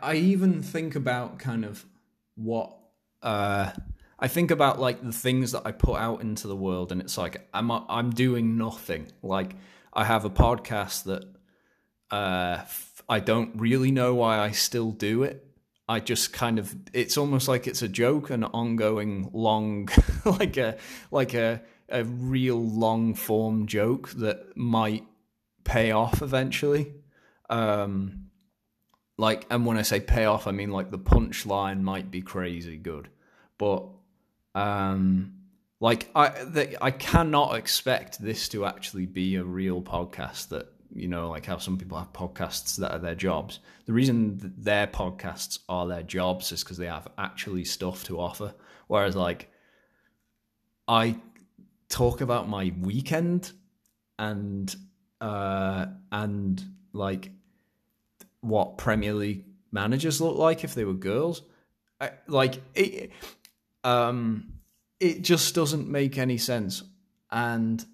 I 0.02 0.14
even 0.14 0.62
think 0.62 0.94
about 0.94 1.38
kind 1.38 1.64
of 1.64 1.84
what 2.34 2.76
uh, 3.22 3.72
I 4.18 4.28
think 4.28 4.50
about 4.50 4.80
like 4.80 5.02
the 5.02 5.12
things 5.12 5.52
that 5.52 5.62
I 5.64 5.72
put 5.72 5.98
out 5.98 6.22
into 6.22 6.48
the 6.48 6.56
world, 6.56 6.92
and 6.92 7.00
it's 7.00 7.18
like 7.18 7.48
I'm 7.52 7.70
I'm 7.70 8.10
doing 8.10 8.56
nothing. 8.56 9.08
Like 9.22 9.56
I 9.92 10.04
have 10.04 10.24
a 10.24 10.30
podcast 10.30 11.04
that 11.04 11.24
uh, 12.10 12.64
I 13.08 13.20
don't 13.20 13.58
really 13.60 13.90
know 13.90 14.14
why 14.14 14.38
I 14.38 14.52
still 14.52 14.90
do 14.90 15.22
it. 15.22 15.42
I 15.88 16.00
just 16.00 16.32
kind 16.32 16.58
of 16.58 16.74
it's 16.92 17.16
almost 17.16 17.46
like 17.46 17.66
it's 17.66 17.82
a 17.82 17.88
joke, 17.88 18.30
an 18.30 18.44
ongoing 18.44 19.30
long, 19.32 19.88
like 20.24 20.56
a 20.56 20.76
like 21.10 21.34
a 21.34 21.62
a 21.88 22.04
real 22.04 22.62
long 22.62 23.14
form 23.14 23.66
joke 23.66 24.10
that 24.10 24.56
might 24.56 25.04
pay 25.64 25.90
off 25.90 26.22
eventually. 26.22 26.92
Um, 27.48 28.26
like, 29.18 29.46
and 29.50 29.64
when 29.64 29.78
I 29.78 29.82
say 29.82 30.00
pay 30.00 30.24
off, 30.24 30.46
I 30.46 30.50
mean 30.50 30.70
like 30.70 30.90
the 30.90 30.98
punchline 30.98 31.80
might 31.80 32.10
be 32.10 32.22
crazy 32.22 32.76
good, 32.76 33.08
but 33.58 33.86
um, 34.54 35.34
like 35.80 36.10
I, 36.14 36.28
the, 36.28 36.82
I 36.82 36.90
cannot 36.90 37.56
expect 37.56 38.20
this 38.20 38.48
to 38.50 38.66
actually 38.66 39.06
be 39.06 39.36
a 39.36 39.44
real 39.44 39.80
podcast 39.82 40.48
that 40.48 40.72
you 40.94 41.08
know, 41.08 41.28
like 41.28 41.46
how 41.46 41.58
some 41.58 41.78
people 41.78 41.98
have 41.98 42.12
podcasts 42.12 42.76
that 42.76 42.92
are 42.92 42.98
their 42.98 43.14
jobs. 43.14 43.60
The 43.86 43.92
reason 43.92 44.54
their 44.56 44.86
podcasts 44.86 45.58
are 45.68 45.86
their 45.86 46.02
jobs 46.02 46.52
is 46.52 46.62
because 46.62 46.78
they 46.78 46.86
have 46.86 47.08
actually 47.18 47.64
stuff 47.64 48.04
to 48.04 48.18
offer. 48.18 48.54
Whereas, 48.86 49.16
like, 49.16 49.50
I 50.88 51.16
talk 51.88 52.20
about 52.20 52.48
my 52.48 52.72
weekend 52.80 53.52
and 54.18 54.74
uh 55.20 55.86
and 56.10 56.62
like 56.92 57.30
what 58.40 58.78
Premier 58.78 59.14
League 59.14 59.44
managers 59.72 60.20
look 60.20 60.36
like 60.36 60.64
if 60.64 60.74
they 60.74 60.84
were 60.84 60.94
girls. 60.94 61.42
I, 62.00 62.10
like 62.26 62.62
it, 62.74 63.10
um, 63.84 64.52
it 65.00 65.22
just 65.22 65.54
doesn't 65.54 65.88
make 65.88 66.18
any 66.18 66.38
sense. 66.38 66.82
And 67.30 67.84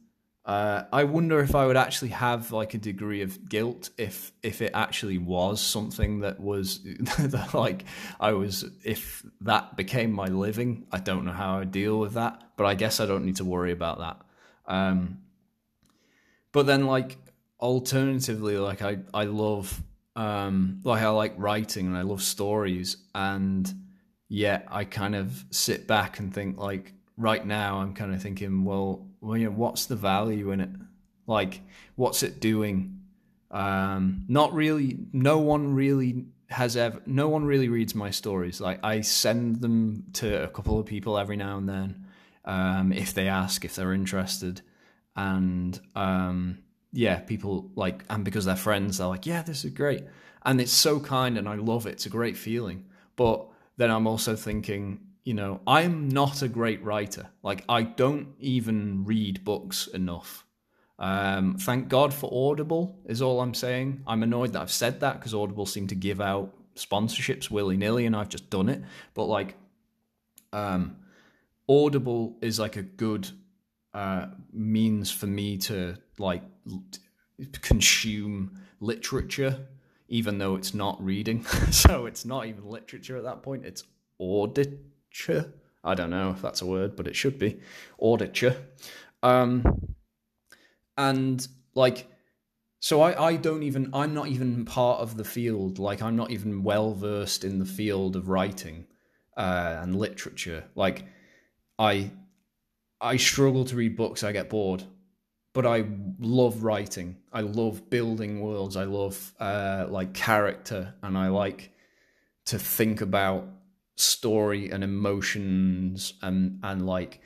uh, 0.45 0.85
I 0.93 1.05
wonder 1.05 1.39
if 1.39 1.55
I 1.55 1.67
would 1.67 1.77
actually 1.77 2.09
have 2.09 2.51
like 2.51 2.75
a 2.75 2.79
degree 2.79 3.23
of 3.23 3.49
guilt 3.49 3.91
if 3.97 4.33
if 4.43 4.61
it 4.61 4.73
actually 4.75 5.19
was 5.19 5.61
something 5.61 6.21
that 6.21 6.41
was 6.41 6.81
that 7.19 7.55
like 7.55 7.85
I 8.19 8.33
was 8.33 8.65
if 8.85 9.23
that 9.43 9.77
became 9.77 10.13
my 10.13 10.27
living. 10.27 10.87
I 10.91 10.99
don't 10.99 11.25
know 11.25 11.33
how 11.33 11.59
I 11.59 11.65
deal 11.65 12.01
with 12.01 12.15
that, 12.15 12.43
but 12.57 12.67
I 12.67 12.75
guess 12.75 12.99
I 12.99 13.07
don't 13.07 13.25
need 13.25 13.37
to 13.37 13.45
worry 13.45 13.71
about 13.71 13.99
that. 13.99 14.21
Um, 14.67 15.19
but 16.51 16.67
then 16.67 16.87
like 16.87 17.19
alternatively, 17.61 18.59
like 18.59 18.83
I 18.83 18.99
I 19.15 19.25
love 19.25 19.81
um, 20.17 20.81
like 20.83 21.03
I 21.03 21.09
like 21.11 21.35
writing 21.37 21.87
and 21.87 21.97
I 21.97 22.03
love 22.03 22.21
stories 22.21 22.97
and 23.15 23.73
yet 24.29 24.67
I 24.71 24.87
kind 24.87 25.15
of 25.15 25.45
sit 25.51 25.87
back 25.87 26.19
and 26.19 26.35
think 26.35 26.59
like 26.59 26.95
right 27.17 27.47
now 27.47 27.79
I'm 27.79 27.95
kind 27.95 28.13
of 28.13 28.21
thinking, 28.21 28.65
well, 28.65 29.07
well, 29.23 29.39
you 29.39 29.47
know, 29.47 29.53
what's 29.53 29.87
the 29.87 29.97
value 29.97 30.51
in 30.51 30.61
it? 30.61 30.71
Like, 31.27 31.61
what's 31.95 32.25
it 32.25 32.41
doing? 32.41 33.01
Um, 33.53 34.25
not 34.29 34.53
really. 34.53 34.99
No 35.13 35.39
one 35.39 35.75
really 35.75 36.27
has 36.51 36.77
ever. 36.77 37.01
No 37.07 37.29
one 37.29 37.45
really 37.45 37.69
reads 37.69 37.95
my 37.95 38.11
stories. 38.11 38.61
Like, 38.61 38.81
I 38.83 39.01
send 39.01 39.61
them 39.61 40.07
to 40.15 40.43
a 40.43 40.49
couple 40.49 40.79
of 40.79 40.87
people 40.87 41.17
every 41.17 41.37
now 41.37 41.57
and 41.57 41.69
then, 41.69 42.05
um, 42.45 42.93
if 42.93 43.15
they 43.15 43.29
ask, 43.29 43.65
if 43.65 43.77
they're 43.77 43.95
interested, 43.95 44.61
and 45.15 45.79
um, 45.95 46.59
yeah, 46.93 47.21
people 47.21 47.71
like, 47.77 48.05
and 48.11 48.25
because 48.25 48.45
they're 48.45 48.57
friends, 48.57 48.99
they're 48.99 49.07
like, 49.07 49.25
yeah, 49.25 49.43
this 49.43 49.65
is 49.65 49.71
great, 49.71 50.03
and 50.45 50.61
it's 50.61 50.73
so 50.73 50.99
kind, 50.99 51.39
and 51.39 51.49
I 51.49 51.55
love 51.55 51.87
it. 51.87 51.93
It's 51.93 52.07
a 52.07 52.11
great 52.11 52.37
feeling, 52.37 52.87
but 53.15 53.47
then 53.77 53.91
I'm 53.91 54.09
also 54.09 54.35
thinking, 54.35 55.01
you 55.25 55.35
know, 55.35 55.61
I'm 55.67 56.09
not 56.09 56.43
a 56.43 56.49
great 56.49 56.83
writer. 56.83 57.29
Like, 57.43 57.65
I 57.69 57.83
don't 57.83 58.29
even 58.41 59.05
read 59.05 59.45
books 59.45 59.87
enough. 59.87 60.45
Um, 60.99 61.57
thank 61.59 61.89
God 61.89 62.13
for 62.13 62.51
Audible, 62.51 62.99
is 63.07 63.23
all 63.23 63.41
I'm 63.41 63.55
saying. 63.55 64.03
I'm 64.07 64.23
annoyed 64.23 64.53
that 64.53 64.63
I've 64.63 64.73
said 64.73 65.01
that 65.01 65.15
because 65.19 65.35
Audible 65.35 65.67
seem 65.67 65.87
to 65.89 65.95
give 65.95 66.21
out 66.21 66.55
sponsorships 66.77 67.51
willy 67.51 67.77
nilly 67.77 68.07
and 68.07 68.17
I've 68.17 68.29
just 68.29 68.51
done 68.51 68.69
it. 68.69 68.83
But 69.15 69.25
like, 69.25 69.57
um, 70.53 70.97
Audible 71.69 72.37
is 72.41 72.59
like 72.59 72.77
a 72.77 72.83
good 72.83 73.29
uh, 73.95 74.27
means 74.53 75.11
for 75.11 75.27
me 75.27 75.59
to 75.59 75.97
like 76.19 76.43
l- 76.71 76.83
consume 77.63 78.59
literature, 78.81 79.67
even 80.09 80.39
though 80.39 80.57
it's 80.57 80.75
not 80.75 81.03
reading. 81.03 81.45
so 81.71 82.07
it's 82.07 82.25
not 82.25 82.47
even 82.47 82.69
literature 82.69 83.17
at 83.17 83.25
that 83.25 83.43
point, 83.43 83.65
it's 83.65 83.85
I 85.85 85.95
don't 85.95 86.11
know 86.11 86.31
if 86.31 86.43
that's 86.43 86.63
a 86.63 86.67
word, 86.67 86.97
but 86.97 87.07
it 87.07 87.17
should 87.17 87.39
be. 87.39 87.61
Auditure. 88.01 88.57
Um, 89.23 89.95
and 90.97 91.47
like 91.75 92.07
so 92.81 93.01
I, 93.01 93.29
I 93.29 93.37
don't 93.37 93.63
even 93.63 93.91
i'm 93.93 94.13
not 94.15 94.29
even 94.29 94.65
part 94.65 95.01
of 95.01 95.17
the 95.17 95.25
field. 95.25 95.79
Like 95.79 96.03
i'm 96.03 96.17
not 96.17 96.31
even 96.31 96.63
well 96.63 96.95
versed 96.95 97.45
in 97.45 97.59
the 97.59 97.65
field 97.65 98.17
of 98.17 98.29
writing 98.29 98.87
uh, 99.37 99.79
and 99.81 99.97
literature. 99.97 100.65
Like 100.75 101.05
i 101.79 102.11
i 103.01 103.17
struggle 103.17 103.65
to 103.67 103.77
read 103.77 103.97
books 103.97 104.25
i 104.25 104.33
get 104.33 104.51
bored. 104.51 104.85
But 105.55 105.67
i 105.67 105.85
love 106.19 106.63
writing. 106.63 107.19
I 107.33 107.43
love 107.43 107.91
building 107.91 108.41
worlds. 108.41 108.77
I 108.77 108.85
love 108.85 109.33
uh, 109.39 109.87
like 109.89 110.15
character. 110.15 110.95
And 111.03 111.17
i 111.17 111.29
like 111.29 111.71
to 112.47 112.59
think 112.59 113.01
about 113.01 113.49
story 113.97 114.71
and 114.71 114.83
emotions 114.83 116.15
and 116.23 116.59
and 116.63 116.87
like 116.87 117.21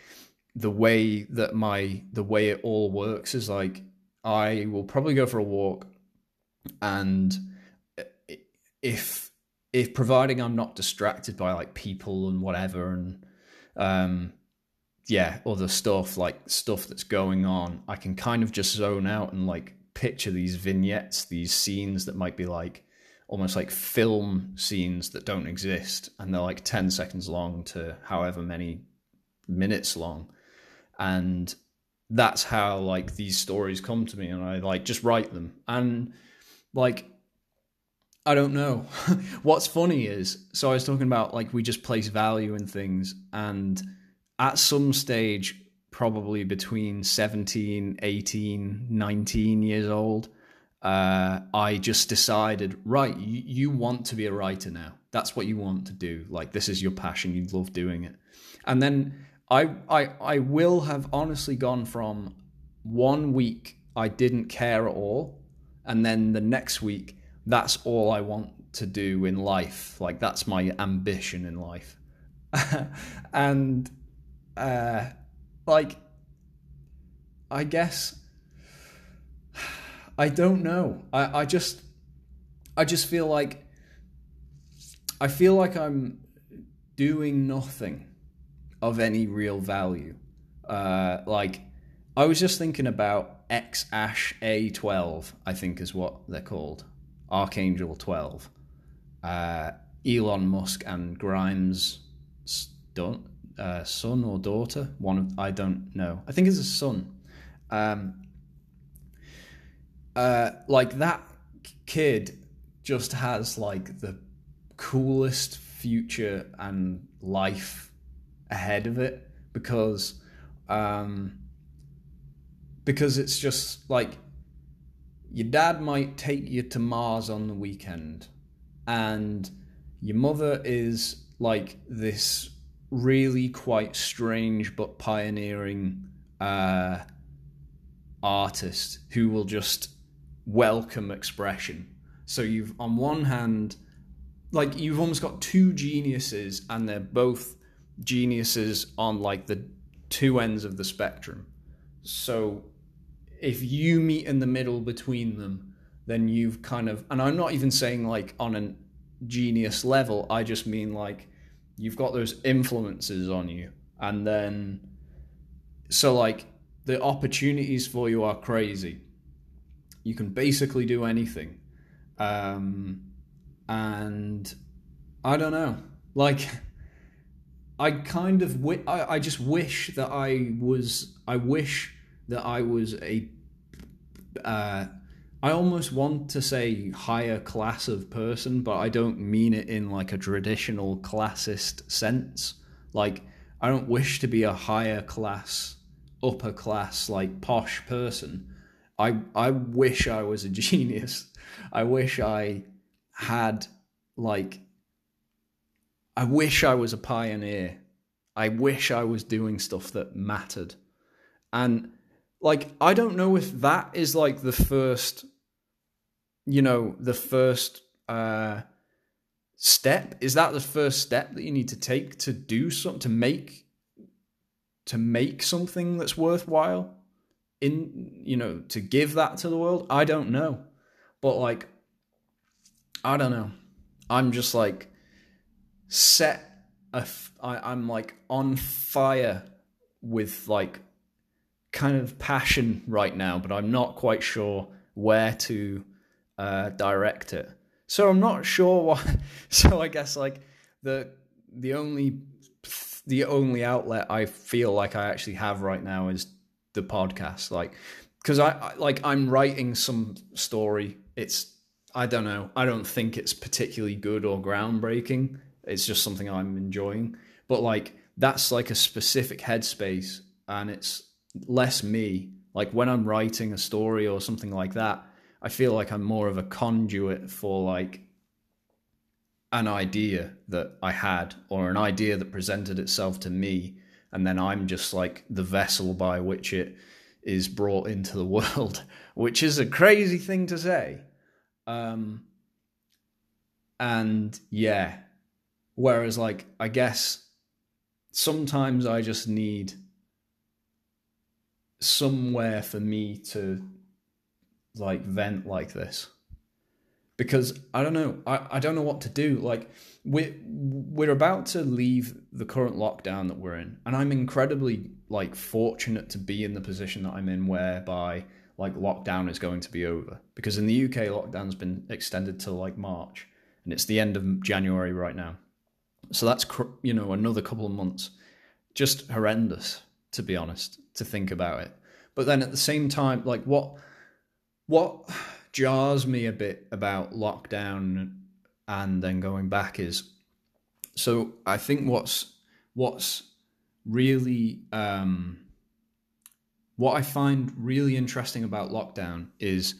the 0.55 0.71
way 0.71 1.23
that 1.25 1.55
my 1.55 2.03
the 2.13 2.23
way 2.23 2.49
it 2.49 2.61
all 2.63 2.91
works 2.91 3.35
is 3.35 3.49
like 3.49 3.83
I 4.25 4.67
will 4.69 4.85
probably 4.85 5.15
go 5.15 5.27
for 5.27 5.39
a 5.39 5.45
walk 5.45 5.87
and 6.83 7.37
if 8.83 9.31
if 9.73 9.95
providing 9.95 10.41
I'm 10.41 10.57
not 10.57 10.75
distracted 10.75 11.37
by 11.37 11.53
like 11.53 11.75
people 11.75 12.29
and 12.29 12.41
whatever 12.41 12.93
and 12.93 13.25
um 13.77 14.33
yeah 15.07 15.39
other 15.47 15.69
stuff 15.69 16.17
like 16.17 16.41
stuff 16.47 16.87
that's 16.87 17.05
going 17.05 17.45
on 17.45 17.83
I 17.87 17.97
can 17.97 18.17
kind 18.17 18.43
of 18.43 18.51
just 18.51 18.75
zone 18.75 19.07
out 19.07 19.33
and 19.33 19.47
like 19.47 19.75
picture 19.95 20.31
these 20.31 20.57
vignettes 20.57 21.27
these 21.27 21.53
scenes 21.53 22.07
that 22.07 22.17
might 22.17 22.37
be 22.37 22.47
like 22.47 22.86
almost 23.29 23.57
like 23.57 23.71
film 23.71 24.53
scenes 24.57 25.11
that 25.11 25.25
don't 25.25 25.47
exist 25.47 26.11
and 26.19 26.33
they're 26.33 26.41
like 26.41 26.65
10 26.65 26.91
seconds 26.91 27.29
long 27.29 27.65
to 27.65 27.97
however 28.05 28.41
many 28.41 28.81
minutes 29.49 29.97
long. 29.97 30.31
And 30.99 31.53
that's 32.09 32.45
how 32.45 32.79
like 32.79 33.17
these 33.17 33.37
stories 33.37 33.81
come 33.81 34.07
to 34.07 34.17
me 34.17 34.29
and 34.29 34.45
i 34.45 34.59
like 34.59 34.85
just 34.85 35.03
write 35.03 35.35
them. 35.35 35.55
And 35.67 36.13
like 36.73 37.11
i 38.25 38.35
don't 38.35 38.55
know. 38.55 38.79
What's 39.43 39.67
funny 39.67 40.07
is 40.07 40.47
so 40.53 40.71
i 40.71 40.75
was 40.75 40.85
talking 40.85 41.07
about 41.07 41.35
like 41.35 41.53
we 41.53 41.63
just 41.63 41.83
place 41.83 42.09
value 42.09 42.55
in 42.55 42.67
things 42.67 43.15
and 43.33 43.83
at 44.39 44.59
some 44.59 44.93
stage 44.93 45.61
probably 45.91 46.45
between 46.45 47.03
17 47.03 47.99
18 48.03 48.87
19 48.89 49.63
years 49.63 49.89
old 49.89 50.29
uh, 50.87 51.41
i 51.53 51.77
just 51.77 52.09
decided 52.09 52.79
right 52.85 53.17
you, 53.19 53.43
you 53.45 53.71
want 53.71 54.07
to 54.07 54.15
be 54.15 54.27
a 54.27 54.33
writer 54.33 54.71
now. 54.71 54.93
That's 55.11 55.35
what 55.35 55.47
you 55.47 55.57
want 55.57 55.87
to 55.87 55.93
do. 55.93 56.27
Like 56.29 56.53
this 56.53 56.69
is 56.69 56.83
your 56.83 56.93
passion. 56.93 57.35
You 57.35 57.47
love 57.53 57.73
doing 57.73 58.05
it. 58.05 58.15
And 58.67 58.83
then 58.83 59.27
I, 59.51 59.71
I 59.89 60.11
I 60.21 60.39
will 60.41 60.83
have 60.83 61.09
honestly 61.13 61.57
gone 61.57 61.85
from 61.87 62.35
one 62.83 63.33
week 63.33 63.79
I 63.97 64.09
didn't 64.09 64.47
care 64.47 64.87
at 64.89 64.95
all, 64.95 65.41
and 65.85 66.05
then 66.05 66.33
the 66.33 66.41
next 66.41 66.83
week 66.83 67.19
that's 67.47 67.79
all 67.85 68.11
I 68.11 68.21
want 68.21 68.51
to 68.75 68.87
do 68.87 69.25
in 69.25 69.37
life. 69.37 70.01
Like 70.01 70.19
that's 70.19 70.47
my 70.47 70.73
ambition 70.79 71.47
in 71.47 71.61
life, 71.61 71.97
and 73.33 73.91
uh, 74.57 75.07
like 75.67 75.97
I 77.51 77.65
guess 77.65 78.19
I 80.19 80.29
don't 80.29 80.63
know. 80.63 81.03
I 81.13 81.41
I 81.41 81.45
just 81.45 81.83
I 82.77 82.85
just 82.85 83.07
feel 83.07 83.27
like 83.27 83.65
I 85.21 85.29
feel 85.29 85.55
like 85.55 85.77
I'm 85.77 86.19
doing 86.97 87.47
nothing 87.47 88.07
of 88.83 89.01
any 89.01 89.27
real 89.27 89.59
value. 89.59 90.15
Uh, 90.69 91.19
like, 91.27 91.61
I 92.17 92.25
was 92.27 92.41
just 92.41 92.59
thinking 92.59 92.87
about 92.87 93.41
X 93.49 93.87
Ash 93.93 94.35
A12, 94.43 95.33
I 95.47 95.53
think 95.55 95.81
is 95.81 95.95
what 95.95 96.17
they're 96.29 96.41
called, 96.41 96.85
Archangel 97.31 97.95
12. 97.95 98.51
Uh, 99.23 99.71
Elon 100.07 100.47
Musk 100.49 100.85
and 100.87 101.19
Grimes' 101.19 102.01
son, 102.45 103.29
uh, 103.59 103.85
son 103.85 104.25
or 104.25 104.39
daughter, 104.39 104.91
one 104.99 105.19
of 105.19 105.39
I 105.39 105.51
don't 105.51 105.91
know. 105.95 106.23
I 106.29 106.33
think 106.33 106.49
it's 106.49 106.59
a 106.59 106.65
son. 106.65 107.13
Um, 107.71 108.26
uh, 110.17 110.51
like 110.67 110.99
that 110.99 111.23
kid 111.85 112.39
just 112.83 113.13
has 113.13 113.59
like 113.59 114.01
the 114.01 114.19
coolest 114.77 115.59
future 115.59 116.51
and 116.59 117.07
life 117.21 117.93
ahead 118.51 118.87
of 118.87 118.99
it 118.99 119.29
because 119.53 120.15
um, 120.69 121.39
because 122.85 123.19
it's 123.19 123.39
just 123.39 123.89
like 123.91 124.17
your 125.33 125.49
dad 125.49 125.83
might 125.83 126.17
take 126.17 126.49
you 126.49 126.63
to 126.63 126.79
Mars 126.79 127.29
on 127.29 127.47
the 127.47 127.55
weekend 127.55 128.27
and 128.87 129.51
your 130.01 130.17
mother 130.17 130.63
is 130.65 131.25
like 131.39 131.77
this 131.89 132.51
really 132.91 133.49
quite 133.49 133.95
strange 133.95 134.77
but 134.77 134.99
pioneering 134.99 136.09
uh, 136.41 136.99
artist 138.23 139.01
who 139.11 139.29
will 139.29 139.45
just 139.45 139.96
welcome 140.47 141.11
expression. 141.11 141.89
So 142.25 142.43
you've 142.43 142.73
on 142.81 142.97
one 142.97 143.25
hand, 143.25 143.77
like 144.53 144.79
you've 144.79 145.01
almost 145.01 145.21
got 145.21 145.41
two 145.41 145.73
geniuses, 145.73 146.63
and 146.71 146.89
they're 146.89 147.01
both 147.01 147.57
geniuses 148.01 148.87
on 148.97 149.21
like 149.21 149.47
the 149.47 149.65
two 150.09 150.41
ends 150.41 150.65
of 150.65 150.77
the 150.77 150.85
spectrum. 150.85 151.47
So 152.03 152.65
if 153.41 153.63
you 153.63 154.01
meet 154.01 154.27
in 154.27 154.39
the 154.39 154.47
middle 154.47 154.81
between 154.81 155.37
them, 155.37 155.75
then 156.07 156.29
you've 156.29 156.63
kind 156.63 156.89
of, 156.89 157.05
and 157.11 157.21
I'm 157.21 157.37
not 157.37 157.53
even 157.53 157.71
saying 157.71 158.07
like 158.07 158.35
on 158.39 158.55
a 158.55 158.75
genius 159.27 159.85
level, 159.85 160.27
I 160.31 160.43
just 160.43 160.67
mean 160.67 160.93
like 160.93 161.29
you've 161.77 161.97
got 161.97 162.13
those 162.13 162.41
influences 162.45 163.29
on 163.29 163.49
you. 163.49 163.73
And 164.01 164.27
then, 164.27 164.81
so 165.89 166.15
like 166.15 166.47
the 166.85 167.03
opportunities 167.03 167.87
for 167.87 168.09
you 168.09 168.25
are 168.25 168.37
crazy. 168.37 169.01
You 170.07 170.15
can 170.15 170.29
basically 170.29 170.87
do 170.87 171.05
anything. 171.05 171.59
Um, 172.17 173.01
and 173.69 174.55
I 175.25 175.37
don't 175.37 175.51
know. 175.51 175.79
Like, 176.15 176.49
I 177.81 177.91
kind 177.91 178.41
of 178.43 178.61
wi- 178.63 178.85
I, 178.87 179.17
I 179.17 179.19
just 179.19 179.41
wish 179.41 179.97
that 179.97 180.09
I 180.13 180.55
was 180.61 181.19
I 181.27 181.39
wish 181.39 181.93
that 182.29 182.47
I 182.47 182.63
was 182.63 182.95
a 183.03 183.29
uh, 184.45 184.87
I 185.43 185.51
almost 185.51 185.93
want 185.93 186.31
to 186.31 186.41
say 186.41 186.91
higher 186.93 187.41
class 187.41 187.89
of 187.89 188.09
person, 188.09 188.63
but 188.63 188.77
I 188.77 188.89
don't 188.89 189.19
mean 189.19 189.55
it 189.55 189.69
in 189.69 189.91
like 189.91 190.13
a 190.13 190.19
traditional 190.19 190.99
classist 190.99 191.91
sense. 191.91 192.55
Like 192.93 193.25
I 193.61 193.71
don't 193.71 193.89
wish 193.89 194.21
to 194.21 194.29
be 194.29 194.45
a 194.45 194.53
higher 194.53 195.03
class, 195.03 195.75
upper 196.23 196.53
class, 196.53 197.11
like 197.11 197.41
posh 197.41 197.85
person. 197.89 198.53
I 198.99 199.19
I 199.35 199.51
wish 199.51 200.09
I 200.09 200.23
was 200.23 200.45
a 200.45 200.49
genius. 200.67 201.27
I 201.73 201.85
wish 201.85 202.21
I 202.21 202.63
had 203.13 203.67
like 204.17 204.61
I 206.17 206.25
wish 206.25 206.65
I 206.65 206.75
was 206.75 206.93
a 206.93 206.99
pioneer. 206.99 207.79
I 208.35 208.49
wish 208.49 208.91
I 208.91 209.05
was 209.05 209.25
doing 209.25 209.59
stuff 209.59 209.93
that 209.93 210.17
mattered. 210.17 210.75
And 211.53 211.93
like 212.41 212.69
I 212.81 212.95
don't 212.95 213.17
know 213.17 213.37
if 213.37 213.61
that 213.61 213.91
is 213.95 214.15
like 214.15 214.43
the 214.43 214.53
first 214.53 215.25
you 216.49 216.63
know, 216.63 216.95
the 216.99 217.15
first 217.15 217.83
uh 218.09 218.63
step. 219.57 220.17
Is 220.21 220.35
that 220.35 220.53
the 220.53 220.61
first 220.61 221.01
step 221.01 221.35
that 221.35 221.43
you 221.43 221.51
need 221.51 221.69
to 221.69 221.81
take 221.81 222.19
to 222.19 222.33
do 222.33 222.71
something 222.71 223.01
to 223.01 223.09
make 223.09 223.67
to 224.87 224.99
make 224.99 225.43
something 225.43 225.99
that's 225.99 226.17
worthwhile 226.17 226.96
in 227.61 228.23
you 228.25 228.37
know, 228.37 228.63
to 228.69 228.81
give 228.81 229.15
that 229.15 229.39
to 229.39 229.49
the 229.49 229.57
world? 229.57 229.87
I 229.91 230.05
don't 230.05 230.31
know. 230.31 230.65
But 231.21 231.37
like 231.37 231.69
I 233.05 233.17
don't 233.17 233.31
know. 233.31 233.51
I'm 234.11 234.33
just 234.33 234.55
like 234.55 234.89
set 235.89 236.43
a 236.93 236.99
f- 236.99 237.33
I, 237.41 237.59
I'm 237.59 237.89
like 237.89 238.15
on 238.29 238.57
fire 238.57 239.45
with 240.03 240.49
like 240.49 240.81
kind 241.73 241.97
of 241.97 242.19
passion 242.19 242.83
right 242.87 243.17
now, 243.17 243.39
but 243.39 243.53
I'm 243.53 243.71
not 243.71 243.97
quite 243.97 244.23
sure 244.23 244.69
where 244.95 245.33
to 245.33 245.85
uh, 246.39 246.71
direct 246.71 247.33
it. 247.33 247.51
So 247.87 248.09
I'm 248.09 248.21
not 248.21 248.45
sure 248.45 248.83
why 248.83 249.17
So 249.49 249.81
I 249.81 249.89
guess 249.89 250.17
like 250.17 250.41
the 250.83 251.11
the 251.55 251.75
only 251.75 252.19
the 253.07 253.25
only 253.25 253.65
outlet 253.65 254.11
I 254.11 254.27
feel 254.27 254.73
like 254.73 254.97
I 254.97 255.11
actually 255.11 255.35
have 255.35 255.63
right 255.63 255.83
now 255.83 256.09
is 256.09 256.27
the 256.77 256.83
podcast. 256.83 257.51
Like 257.51 257.73
because 258.23 258.39
I, 258.39 258.51
I 258.51 258.75
like 258.77 259.01
I'm 259.05 259.29
writing 259.29 259.75
some 259.75 260.15
story. 260.35 260.99
It's 261.17 261.53
I 261.95 262.07
don't 262.07 262.25
know. 262.25 262.51
I 262.55 262.65
don't 262.65 262.87
think 262.87 263.17
it's 263.17 263.33
particularly 263.33 263.97
good 263.97 264.25
or 264.25 264.41
groundbreaking. 264.41 265.41
It's 265.65 265.87
just 265.87 266.05
something 266.05 266.29
I'm 266.29 266.57
enjoying. 266.57 267.17
But 267.49 267.63
like 267.63 267.97
that's 268.17 268.53
like 268.53 268.71
a 268.71 268.75
specific 268.75 269.41
headspace 269.41 270.21
and 270.49 270.71
it's 270.71 271.03
less 271.47 271.83
me. 271.83 272.31
Like 272.55 272.71
when 272.71 272.89
I'm 272.89 273.05
writing 273.05 273.53
a 273.53 273.59
story 273.59 274.07
or 274.07 274.21
something 274.21 274.51
like 274.51 274.75
that, 274.75 275.05
I 275.43 275.49
feel 275.49 275.73
like 275.73 275.93
I'm 275.93 276.03
more 276.03 276.29
of 276.29 276.39
a 276.39 276.43
conduit 276.43 277.31
for 277.31 277.63
like 277.63 278.01
an 279.53 279.69
idea 279.69 280.33
that 280.49 280.77
I 280.83 280.93
had 280.93 281.35
or 281.49 281.71
an 281.71 281.77
idea 281.77 282.17
that 282.17 282.33
presented 282.33 282.79
itself 282.79 283.21
to 283.21 283.31
me. 283.31 283.77
And 284.13 284.27
then 284.27 284.39
I'm 284.39 284.67
just 284.67 284.95
like 284.95 285.25
the 285.29 285.43
vessel 285.43 285.95
by 285.95 286.21
which 286.21 286.53
it 286.53 286.77
is 287.23 287.49
brought 287.49 287.89
into 287.89 288.17
the 288.17 288.25
world, 288.37 288.85
which 289.15 289.43
is 289.43 289.59
a 289.59 289.67
crazy 289.67 290.19
thing 290.19 290.47
to 290.49 290.59
say. 290.59 291.01
Um, 291.67 292.25
and 293.79 294.39
yeah, 294.51 294.99
whereas, 295.75 296.17
like, 296.17 296.47
I 296.59 296.69
guess 296.69 297.25
sometimes 298.13 298.87
I 298.87 299.03
just 299.03 299.29
need 299.29 299.75
somewhere 301.81 302.63
for 302.63 302.81
me 302.81 303.19
to 303.19 303.63
like 304.79 305.05
vent 305.05 305.47
like 305.47 305.73
this 305.73 306.09
because 307.17 307.59
I 307.73 307.83
don't 307.83 307.93
know 307.93 308.19
I, 308.27 308.47
I 308.53 308.59
don't 308.61 308.75
know 308.75 308.83
what 308.83 309.01
to 309.03 309.09
do. 309.09 309.37
Like 309.37 309.71
we're 310.05 310.35
we're 310.45 311.11
about 311.11 311.47
to 311.47 311.63
leave 311.63 312.15
the 312.33 312.45
current 312.45 312.77
lockdown 312.77 313.29
that 313.29 313.39
we're 313.39 313.57
in 313.57 313.79
and 313.87 313.97
I'm 313.97 314.13
incredibly 314.13 314.91
like 315.09 315.35
fortunate 315.35 316.11
to 316.11 316.19
be 316.19 316.45
in 316.45 316.55
the 316.55 316.61
position 316.61 317.05
that 317.05 317.15
I'm 317.15 317.29
in 317.29 317.47
whereby 317.47 318.25
like 318.59 318.75
lockdown 318.75 319.31
is 319.31 319.39
going 319.39 319.61
to 319.61 319.71
be 319.71 319.87
over. 319.87 320.21
Because 320.35 320.59
in 320.59 320.67
the 320.67 320.85
UK 320.85 321.09
lockdown's 321.09 321.55
been 321.55 321.85
extended 321.89 322.41
till 322.41 322.55
like 322.55 322.77
March 322.77 323.27
and 323.65 323.73
it's 323.73 323.85
the 323.85 324.01
end 324.01 324.17
of 324.17 324.43
January 324.43 324.93
right 324.93 325.17
now. 325.17 325.37
So 326.13 326.27
that's 326.27 326.47
you 326.83 326.95
know 326.95 327.13
another 327.13 327.43
couple 327.43 327.67
of 327.67 327.73
months. 327.73 328.11
Just 328.75 329.11
horrendous 329.11 329.83
to 330.13 330.23
be 330.23 330.37
honest 330.37 330.79
to 330.95 331.05
think 331.05 331.31
about 331.31 331.61
it. 331.61 331.73
But 332.15 332.27
then 332.27 332.43
at 332.43 332.51
the 332.51 332.57
same 332.57 332.89
time 332.89 333.23
like 333.25 333.45
what 333.45 333.75
what 334.67 335.09
jars 335.57 336.07
me 336.07 336.27
a 336.27 336.33
bit 336.33 336.67
about 336.71 337.15
lockdown 337.15 338.13
and 338.69 339.03
then 339.03 339.21
going 339.21 339.49
back 339.49 339.81
is 339.81 340.11
so 340.97 341.33
I 341.47 341.57
think 341.57 341.89
what's 341.89 342.35
what's 342.75 343.23
really 343.87 344.61
um, 344.71 345.39
what 346.77 346.95
I 346.95 347.01
find 347.01 347.51
really 347.57 347.97
interesting 347.97 348.45
about 348.45 348.71
lockdown 348.71 349.29
is 349.41 349.77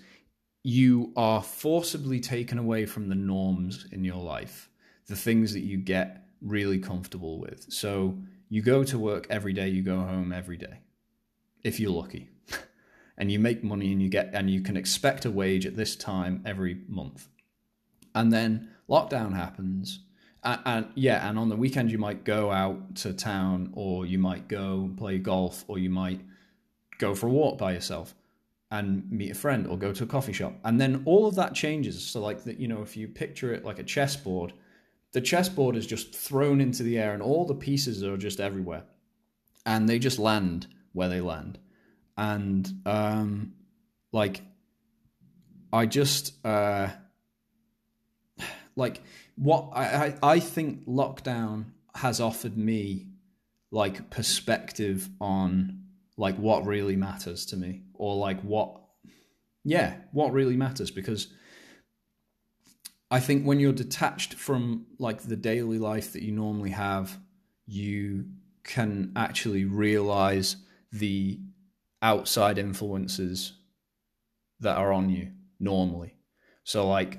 you 0.63 1.13
are 1.15 1.43
forcibly 1.43 2.21
taken 2.21 2.57
away 2.57 2.87
from 2.87 3.11
the 3.11 3.15
norms 3.15 3.87
in 3.93 4.03
your 4.03 4.23
life, 4.23 4.71
the 5.09 5.17
things 5.17 5.53
that 5.53 5.61
you 5.61 5.77
get 5.77 6.25
really 6.41 6.79
comfortable 6.79 7.39
with. 7.39 7.67
So 7.71 8.17
you 8.49 8.63
go 8.63 8.83
to 8.85 8.99
work 8.99 9.27
every 9.29 9.53
day, 9.53 9.69
you 9.69 9.83
go 9.83 9.99
home 9.99 10.33
every 10.33 10.57
day, 10.57 10.81
if 11.65 11.79
you're 11.79 11.93
lucky 11.93 12.31
and 13.19 13.33
you 13.33 13.39
make 13.39 13.65
money 13.65 13.93
and 13.93 14.03
you 14.03 14.09
get 14.09 14.31
and 14.33 14.51
you 14.51 14.61
can 14.61 14.77
expect 14.77 15.25
a 15.25 15.31
wage 15.31 15.67
at 15.67 15.77
this 15.77 15.97
time 15.97 16.43
every 16.45 16.79
month. 16.89 17.29
And 18.15 18.33
then 18.33 18.71
lockdown 18.89 19.35
happens. 19.35 20.01
And, 20.43 20.61
and 20.65 20.87
yeah, 20.95 21.29
and 21.29 21.39
on 21.39 21.49
the 21.49 21.57
weekend 21.57 21.91
you 21.91 21.99
might 21.99 22.25
go 22.25 22.51
out 22.51 22.97
to 22.97 23.13
town 23.13 23.71
or 23.75 24.07
you 24.07 24.19
might 24.19 24.49
go 24.49 24.91
play 24.97 25.19
golf 25.19 25.65
or 25.69 25.79
you 25.79 25.91
might 25.91 26.21
go 26.99 27.15
for 27.15 27.27
a 27.27 27.31
walk 27.31 27.59
by 27.59 27.73
yourself 27.73 28.15
and 28.71 29.11
meet 29.11 29.31
a 29.31 29.35
friend 29.35 29.67
or 29.67 29.79
go 29.79 29.93
to 29.93 30.05
a 30.05 30.07
coffee 30.07 30.33
shop. 30.33 30.55
And 30.65 30.81
then 30.81 31.03
all 31.05 31.27
of 31.27 31.37
that 31.37 31.55
changes. 31.55 32.05
So 32.05 32.21
like 32.21 32.45
that, 32.45 32.59
you 32.59 32.69
know, 32.69 32.83
if 32.83 32.97
you 32.97 33.09
picture 33.09 33.55
it 33.55 33.65
like 33.65 33.79
a 33.79 33.85
chessboard, 33.85 34.53
the 35.13 35.21
chessboard 35.21 35.77
is 35.77 35.87
just 35.87 36.15
thrown 36.15 36.61
into 36.61 36.83
the 36.83 36.99
air 36.99 37.15
and 37.15 37.23
all 37.23 37.47
the 37.47 37.55
pieces 37.55 38.03
are 38.03 38.17
just 38.17 38.41
everywhere. 38.41 38.83
And 39.65 39.89
they 39.89 39.99
just 39.99 40.19
land 40.19 40.67
where 40.93 41.09
they 41.09 41.21
land 41.21 41.59
and 42.17 42.69
um, 42.87 43.53
like 44.13 44.43
I 45.73 45.87
just 45.87 46.33
uh, 46.45 46.89
like 48.77 49.03
what 49.37 49.71
I, 49.75 50.15
I 50.23 50.41
think 50.41 50.87
lockdown 50.87 51.67
has 51.95 52.21
offered 52.21 52.57
me 52.57 53.09
like 53.71 54.11
perspective 54.11 55.09
on 55.21 55.83
like 56.17 56.37
what 56.37 56.67
really 56.67 56.97
matters 56.97 57.47
to 57.47 57.57
me 57.57 57.83
or 57.95 58.17
like 58.17 58.41
what 58.43 58.81
yeah 59.65 59.97
what 60.13 60.33
really 60.33 60.57
matters. 60.57 60.91
Because 60.91 61.29
i 63.09 63.21
think 63.21 63.45
when 63.45 63.61
you're 63.61 63.73
detached 63.73 64.35
from 64.35 64.85
like 64.99 65.23
the 65.23 65.37
daily 65.37 65.79
life 65.79 66.13
that 66.13 66.23
you 66.23 66.33
normally 66.33 66.71
have 66.71 67.17
you 67.67 68.25
can 68.65 69.13
actually 69.15 69.65
realize 69.65 70.57
the 70.93 71.39
outside 72.03 72.59
influences 72.59 73.53
that 74.61 74.77
are 74.77 74.93
on 74.93 75.11
you 75.11 75.33
normally. 75.59 76.15
So 76.65 76.89
like 76.89 77.19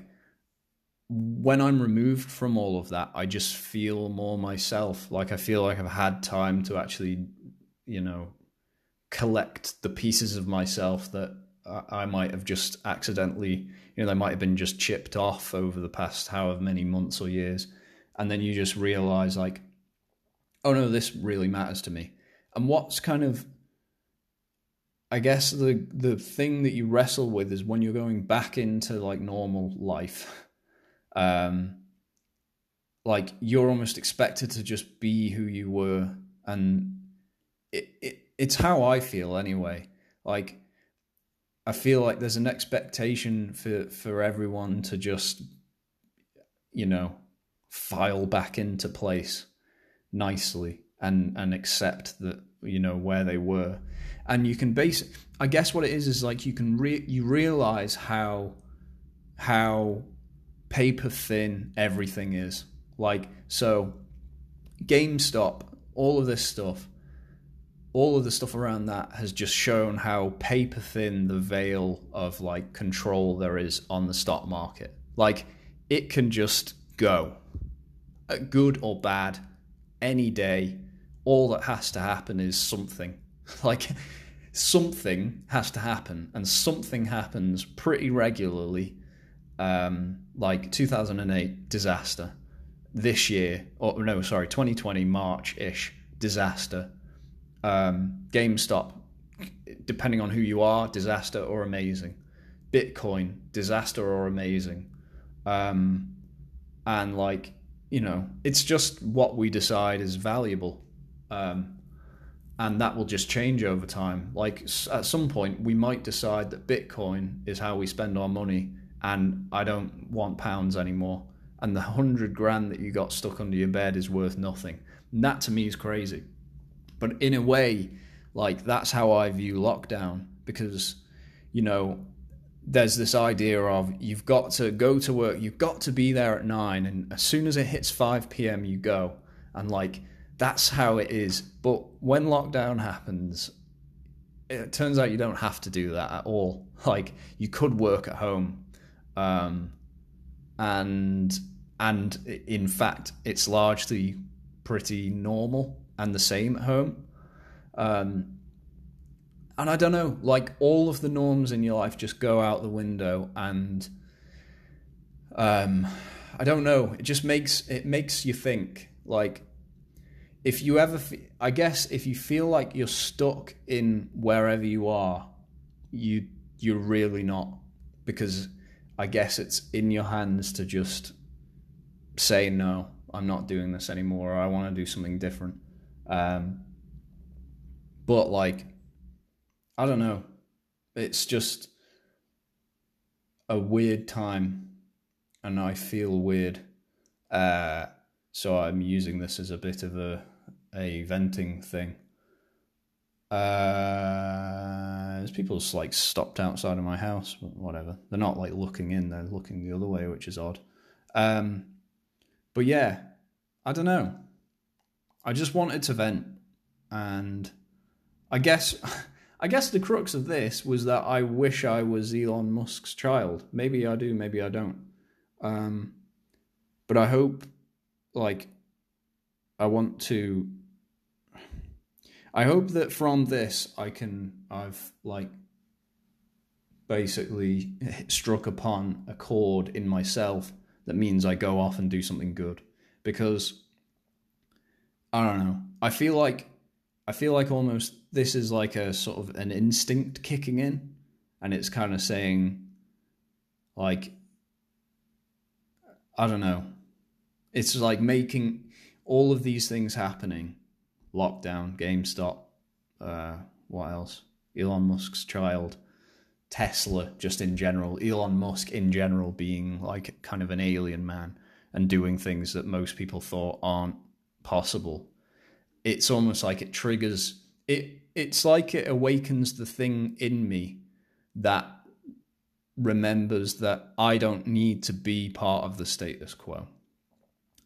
when 1.10 1.62
I'm 1.62 1.82
removed 1.82 2.30
from 2.30 2.58
all 2.58 2.80
of 2.80 2.90
that, 2.90 3.12
I 3.16 3.26
just 3.26 3.56
feel 3.56 4.10
more 4.10 4.38
myself. 4.38 5.10
Like 5.10 5.32
I 5.32 5.38
feel 5.38 5.62
like 5.62 5.80
I've 5.80 5.90
had 5.90 6.22
time 6.22 6.64
to 6.64 6.78
actually, 6.78 7.28
you 7.86 8.02
know, 8.02 8.34
collect 9.10 9.82
the 9.82 9.90
pieces 9.90 10.36
of 10.36 10.48
myself 10.48 11.12
that 11.14 11.36
I 11.90 12.06
might 12.06 12.32
have 12.32 12.44
just 12.46 12.78
accidentally, 12.86 13.70
you 13.96 14.04
know, 14.04 14.06
they 14.06 14.14
might 14.14 14.32
have 14.32 14.40
been 14.40 14.58
just 14.58 14.80
chipped 14.80 15.16
off 15.16 15.54
over 15.54 15.80
the 15.80 15.90
past 15.90 16.28
however 16.28 16.62
many 16.62 16.84
months 16.84 17.22
or 17.22 17.30
years. 17.30 17.68
And 18.18 18.32
then 18.32 18.42
you 18.42 18.54
just 18.54 18.76
realize, 18.76 19.38
like, 19.38 19.62
oh 20.66 20.74
no, 20.74 20.90
this 20.90 21.16
really 21.16 21.48
matters 21.48 21.82
to 21.84 21.92
me. 21.92 22.14
And 22.56 22.68
what's 22.68 23.00
kind 23.00 23.24
of 23.24 23.46
I 25.10 25.20
guess 25.20 25.52
the 25.52 25.88
the 25.94 26.18
thing 26.18 26.64
that 26.64 26.74
you 26.74 26.88
wrestle 26.88 27.30
with 27.30 27.54
is 27.54 27.64
when 27.64 27.82
you're 27.82 27.94
going 27.94 28.24
back 28.24 28.58
into 28.58 28.94
like 28.94 29.22
normal 29.22 29.74
life. 29.78 30.46
Um, 31.16 31.78
like 33.06 33.30
you're 33.40 33.70
almost 33.70 33.98
expected 33.98 34.52
to 34.52 34.64
just 34.64 35.00
be 35.00 35.30
who 35.30 35.44
you 35.44 35.72
were, 35.72 36.14
and 36.46 37.00
it, 37.72 37.90
it 38.02 38.20
it's 38.38 38.56
how 38.56 38.84
I 38.84 39.00
feel 39.00 39.38
anyway. 39.38 39.88
Like 40.26 40.60
I 41.66 41.72
feel 41.72 42.02
like 42.02 42.20
there's 42.20 42.36
an 42.36 42.48
expectation 42.48 43.54
for 43.54 43.90
for 43.90 44.22
everyone 44.22 44.82
to 44.84 44.98
just, 44.98 45.42
you 46.74 46.86
know, 46.86 47.16
file 47.70 48.26
back 48.26 48.58
into 48.58 48.90
place 48.90 49.46
nicely 50.12 50.82
and 51.02 51.36
and 51.38 51.54
accept 51.54 52.20
that 52.20 52.40
you 52.62 52.80
know 52.80 52.96
where 52.96 53.24
they 53.24 53.38
were. 53.38 53.80
And 54.28 54.46
you 54.46 54.56
can 54.56 54.74
base 54.74 55.04
i 55.40 55.48
guess 55.48 55.74
what 55.74 55.86
it 55.86 55.92
is 55.92 56.08
is 56.08 56.24
like 56.24 56.46
you 56.46 56.52
can 56.52 56.78
re- 56.78 57.06
you 57.08 57.24
realize 57.24 57.96
how 57.96 58.54
how 59.38 60.02
paper 60.70 61.10
thin 61.10 61.72
everything 61.78 62.34
is. 62.34 62.66
Like 62.98 63.30
so 63.48 63.94
gamestop 64.84 65.62
all 65.96 66.20
of 66.20 66.26
this 66.28 66.46
stuff 66.46 66.88
all 67.94 68.16
of 68.16 68.24
the 68.24 68.30
stuff 68.30 68.54
around 68.54 68.86
that 68.86 69.12
has 69.14 69.32
just 69.32 69.56
shown 69.56 69.98
how 69.98 70.32
paper 70.38 70.80
thin 70.80 71.28
the 71.28 71.40
veil 71.40 72.00
of 72.14 72.40
like 72.42 72.72
control 72.72 73.38
there 73.38 73.58
is 73.58 73.82
on 73.90 74.06
the 74.06 74.14
stock 74.14 74.48
market. 74.48 74.94
Like 75.16 75.46
it 75.90 76.10
can 76.12 76.30
just 76.30 76.76
go 76.98 77.34
uh, 78.30 78.38
good 78.38 78.78
or 78.84 79.02
bad 79.02 79.40
any 80.00 80.30
day 80.30 80.78
all 81.28 81.50
that 81.50 81.64
has 81.64 81.92
to 81.92 82.00
happen 82.00 82.40
is 82.40 82.58
something 82.58 83.14
like 83.64 83.90
something 84.54 85.44
has 85.48 85.70
to 85.72 85.80
happen, 85.80 86.32
and 86.34 86.48
something 86.48 87.06
happens 87.06 87.66
pretty 87.66 88.10
regularly. 88.10 88.96
Um, 89.60 90.20
like 90.38 90.72
2008 90.72 91.68
disaster, 91.68 92.32
this 92.94 93.30
year, 93.30 93.68
or 93.78 94.02
no, 94.04 94.22
sorry, 94.22 94.48
2020 94.48 95.04
March 95.04 95.58
ish 95.58 95.94
disaster. 96.18 96.92
Um, 97.62 98.28
GameStop, 98.32 98.94
depending 99.84 100.22
on 100.22 100.30
who 100.30 100.40
you 100.40 100.62
are, 100.62 100.88
disaster 100.88 101.44
or 101.44 101.64
amazing. 101.64 102.16
Bitcoin, 102.72 103.40
disaster 103.52 104.08
or 104.08 104.28
amazing. 104.28 104.92
Um, 105.46 106.16
and 106.86 107.18
like, 107.18 107.52
you 107.90 108.00
know, 108.00 108.30
it's 108.46 108.64
just 108.64 109.02
what 109.02 109.36
we 109.36 109.50
decide 109.50 110.00
is 110.00 110.16
valuable. 110.16 110.86
Um, 111.30 111.78
and 112.60 112.82
that 112.82 112.96
will 112.96 113.06
just 113.06 113.30
change 113.30 113.64
over 113.64 113.86
time. 113.86 114.32
Like 114.34 114.64
at 114.92 115.06
some 115.06 115.30
point, 115.30 115.62
we 115.62 115.74
might 115.74 116.04
decide 116.04 116.50
that 116.52 116.66
Bitcoin 116.66 117.42
is 117.46 117.60
how 117.60 117.76
we 117.76 117.86
spend 117.86 118.18
our 118.18 118.30
money, 118.30 118.72
and 119.04 119.48
I 119.52 119.64
don't 119.64 120.10
want 120.10 120.38
pounds 120.38 120.76
anymore. 120.76 121.24
And 121.62 121.76
the 121.76 121.82
hundred 121.82 122.34
grand 122.34 122.72
that 122.72 122.80
you 122.80 122.92
got 122.92 123.14
stuck 123.14 123.40
under 123.40 123.56
your 123.56 123.68
bed 123.68 123.96
is 123.96 124.10
worth 124.10 124.38
nothing. 124.38 124.80
And 125.12 125.24
that 125.24 125.42
to 125.42 125.52
me 125.52 125.68
is 125.68 125.76
crazy. 125.76 126.24
But 127.00 127.22
in 127.22 127.36
a 127.36 127.42
way, 127.42 127.92
like 128.34 128.66
that's 128.66 128.92
how 128.92 129.12
I 129.12 129.30
view 129.30 129.56
lockdown 129.56 130.26
because, 130.46 130.96
you 131.52 131.62
know, 131.62 132.00
there's 132.66 132.98
this 132.98 133.16
idea 133.16 133.64
of 133.64 133.94
you've 134.00 134.26
got 134.26 134.52
to 134.52 134.72
go 134.72 135.00
to 135.00 135.14
work, 135.14 135.40
you've 135.40 135.58
got 135.58 135.82
to 135.82 135.92
be 135.92 136.12
there 136.12 136.38
at 136.38 136.46
nine, 136.46 136.86
and 136.86 137.12
as 137.14 137.22
soon 137.22 137.48
as 137.48 137.56
it 137.56 137.66
hits 137.66 137.90
5 137.90 138.30
p.m., 138.30 138.66
you 138.66 138.78
go. 138.78 139.14
And 139.54 139.72
like, 139.72 140.02
that's 140.38 140.70
how 140.70 140.98
it 140.98 141.12
is. 141.12 141.42
But 141.42 141.84
when 142.02 142.26
lockdown 142.26 142.80
happens, 142.80 143.52
it 144.50 144.72
turns 144.72 144.98
out 145.00 145.12
you 145.12 145.18
don't 145.18 145.38
have 145.38 145.60
to 145.62 145.70
do 145.70 145.92
that 145.92 146.12
at 146.12 146.26
all. 146.26 146.66
Like, 146.86 147.16
you 147.40 147.48
could 147.48 147.80
work 147.80 148.08
at 148.08 148.14
home. 148.18 148.64
Um, 149.16 149.74
and 150.60 151.38
and 151.80 152.44
in 152.48 152.68
fact, 152.68 153.14
it's 153.26 153.48
largely 153.48 154.16
pretty 154.64 155.10
normal 155.10 155.80
and 155.98 156.14
the 156.14 156.20
same 156.20 156.56
at 156.56 156.64
home. 156.64 157.04
Um, 157.76 158.38
and 159.58 159.70
I 159.70 159.76
don't 159.76 159.92
know, 159.92 160.18
like 160.22 160.52
all 160.60 160.90
of 160.90 161.02
the 161.02 161.10
norms 161.10 161.52
in 161.52 161.64
your 161.64 161.80
life 161.80 161.98
just 161.98 162.20
go 162.20 162.42
out 162.42 162.62
the 162.62 162.70
window, 162.70 163.30
and 163.36 163.88
um, 165.36 165.88
I 166.38 166.44
don't 166.44 166.64
know. 166.64 166.96
It 166.98 167.04
just 167.04 167.24
makes 167.24 167.68
it 167.68 167.86
makes 167.86 168.26
you 168.26 168.34
think. 168.34 168.90
Like, 169.06 169.42
if 170.48 170.64
you 170.64 170.80
ever, 170.80 170.98
I 171.42 171.52
guess, 171.52 171.88
if 171.88 172.08
you 172.08 172.16
feel 172.16 172.48
like 172.48 172.74
you're 172.74 172.88
stuck 172.88 173.54
in 173.68 174.10
wherever 174.16 174.64
you 174.64 174.88
are, 174.88 175.28
you 175.92 176.28
you're 176.58 176.78
really 176.78 177.22
not, 177.22 177.50
because 178.06 178.48
I 178.98 179.08
guess 179.08 179.40
it's 179.40 179.64
in 179.74 179.92
your 179.92 180.06
hands 180.06 180.54
to 180.54 180.64
just 180.64 181.12
say 182.16 182.50
no. 182.50 182.88
I'm 183.14 183.28
not 183.28 183.50
doing 183.50 183.74
this 183.74 183.90
anymore. 183.90 184.36
Or 184.36 184.38
I 184.38 184.48
want 184.48 184.74
to 184.74 184.82
do 184.82 184.86
something 184.86 185.20
different. 185.20 185.56
Um, 186.10 186.62
but 188.06 188.30
like 188.30 188.68
I 189.78 189.86
don't 189.86 190.00
know. 190.00 190.24
It's 190.96 191.26
just 191.26 191.68
a 193.50 193.60
weird 193.60 194.08
time, 194.08 194.70
and 195.44 195.60
I 195.60 195.74
feel 195.74 196.18
weird. 196.18 196.62
Uh, 197.30 197.88
so 198.32 198.58
I'm 198.58 198.80
using 198.80 199.20
this 199.20 199.42
as 199.42 199.52
a 199.52 199.58
bit 199.58 199.84
of 199.84 199.98
a 199.98 200.24
a 200.78 201.04
venting 201.04 201.62
thing. 201.62 201.96
Uh, 203.30 205.18
there's 205.18 205.32
people 205.32 205.62
like 205.74 205.92
stopped 205.92 206.40
outside 206.40 206.78
of 206.78 206.84
my 206.84 206.96
house, 206.96 207.36
whatever. 207.42 207.98
They're 208.10 208.20
not 208.20 208.38
like 208.38 208.54
looking 208.54 208.92
in; 208.92 209.10
they're 209.10 209.24
looking 209.24 209.68
the 209.68 209.76
other 209.76 209.88
way, 209.88 210.08
which 210.08 210.28
is 210.28 210.38
odd. 210.38 210.60
Um, 211.14 211.66
but 212.54 212.66
yeah, 212.66 213.00
I 213.66 213.74
don't 213.74 213.86
know. 213.86 214.16
I 215.26 215.34
just 215.34 215.54
wanted 215.54 215.84
to 215.84 215.94
vent, 215.94 216.26
and 216.90 217.52
I 218.32 218.38
guess 218.40 218.76
I 219.40 219.48
guess 219.48 219.70
the 219.70 219.80
crux 219.80 220.14
of 220.14 220.26
this 220.26 220.66
was 220.66 220.86
that 220.86 221.04
I 221.04 221.22
wish 221.22 221.64
I 221.64 221.84
was 221.84 222.14
Elon 222.14 222.52
Musk's 222.52 222.94
child. 222.94 223.44
Maybe 223.52 223.86
I 223.86 223.96
do, 223.96 224.14
maybe 224.14 224.42
I 224.42 224.50
don't. 224.50 224.88
Um, 225.42 225.94
but 226.88 226.98
I 226.98 227.06
hope, 227.06 227.46
like, 228.14 228.48
I 229.60 229.68
want 229.68 230.00
to. 230.04 230.48
I 232.38 232.44
hope 232.44 232.70
that 232.70 232.94
from 232.94 233.26
this 233.26 233.74
I 233.80 233.90
can. 233.90 234.32
I've, 234.52 234.80
like, 235.04 235.32
basically 236.88 237.72
struck 238.10 238.46
upon 238.46 239.06
a 239.08 239.16
chord 239.16 239.70
in 239.70 239.88
myself 239.88 240.54
that 240.86 240.96
means 240.96 241.26
I 241.26 241.34
go 241.34 241.60
off 241.60 241.80
and 241.80 241.90
do 241.90 242.04
something 242.04 242.36
good. 242.36 242.62
Because, 243.02 243.64
I 245.12 245.26
don't 245.26 245.40
know. 245.40 245.62
I 245.82 245.90
feel 245.90 246.14
like 246.14 246.48
I 247.08 247.12
feel 247.12 247.34
like 247.34 247.50
almost 247.50 247.96
this 248.12 248.36
is 248.36 248.52
like 248.52 248.76
a 248.76 248.94
sort 248.94 249.18
of 249.18 249.36
an 249.36 249.52
instinct 249.52 250.22
kicking 250.22 250.60
in, 250.60 250.94
and 251.42 251.56
it's 251.56 251.70
kind 251.70 251.92
of 251.92 252.02
saying, 252.02 252.68
like, 253.76 254.12
I 256.16 256.28
don't 256.28 256.42
know. 256.42 256.66
It's 257.52 257.76
like 257.76 258.00
making 258.00 258.66
all 259.06 259.32
of 259.32 259.42
these 259.42 259.68
things 259.68 259.96
happening 259.96 260.58
lockdown, 261.14 261.78
GameStop, 261.78 262.40
uh, 263.02 263.38
what 263.68 263.92
else? 263.92 264.22
Elon 264.58 264.84
Musk's 264.84 265.26
child, 265.26 265.78
Tesla, 266.50 267.12
just 267.18 267.42
in 267.42 267.58
general, 267.58 268.00
Elon 268.02 268.38
Musk 268.38 268.72
in 268.72 268.92
general 268.92 269.32
being 269.32 269.82
like 269.82 270.22
kind 270.22 270.42
of 270.42 270.52
an 270.52 270.60
alien 270.60 271.06
man 271.06 271.38
and 271.74 271.90
doing 271.90 272.18
things 272.18 272.54
that 272.54 272.66
most 272.66 272.96
people 272.96 273.22
thought 273.22 273.60
aren't 273.62 273.96
possible 274.44 275.08
it's 275.88 276.12
almost 276.12 276.44
like 276.44 276.62
it 276.62 276.74
triggers 276.74 277.42
it 277.68 278.00
it's 278.14 278.44
like 278.44 278.76
it 278.76 278.88
awakens 278.88 279.58
the 279.58 279.66
thing 279.66 280.18
in 280.20 280.48
me 280.50 280.80
that 281.36 281.66
remembers 282.76 283.56
that 283.56 283.94
I 283.98 284.18
don't 284.18 284.46
need 284.48 284.84
to 284.84 284.94
be 284.94 285.30
part 285.30 285.64
of 285.64 285.78
the 285.78 285.86
status 285.86 286.34
quo 286.34 286.68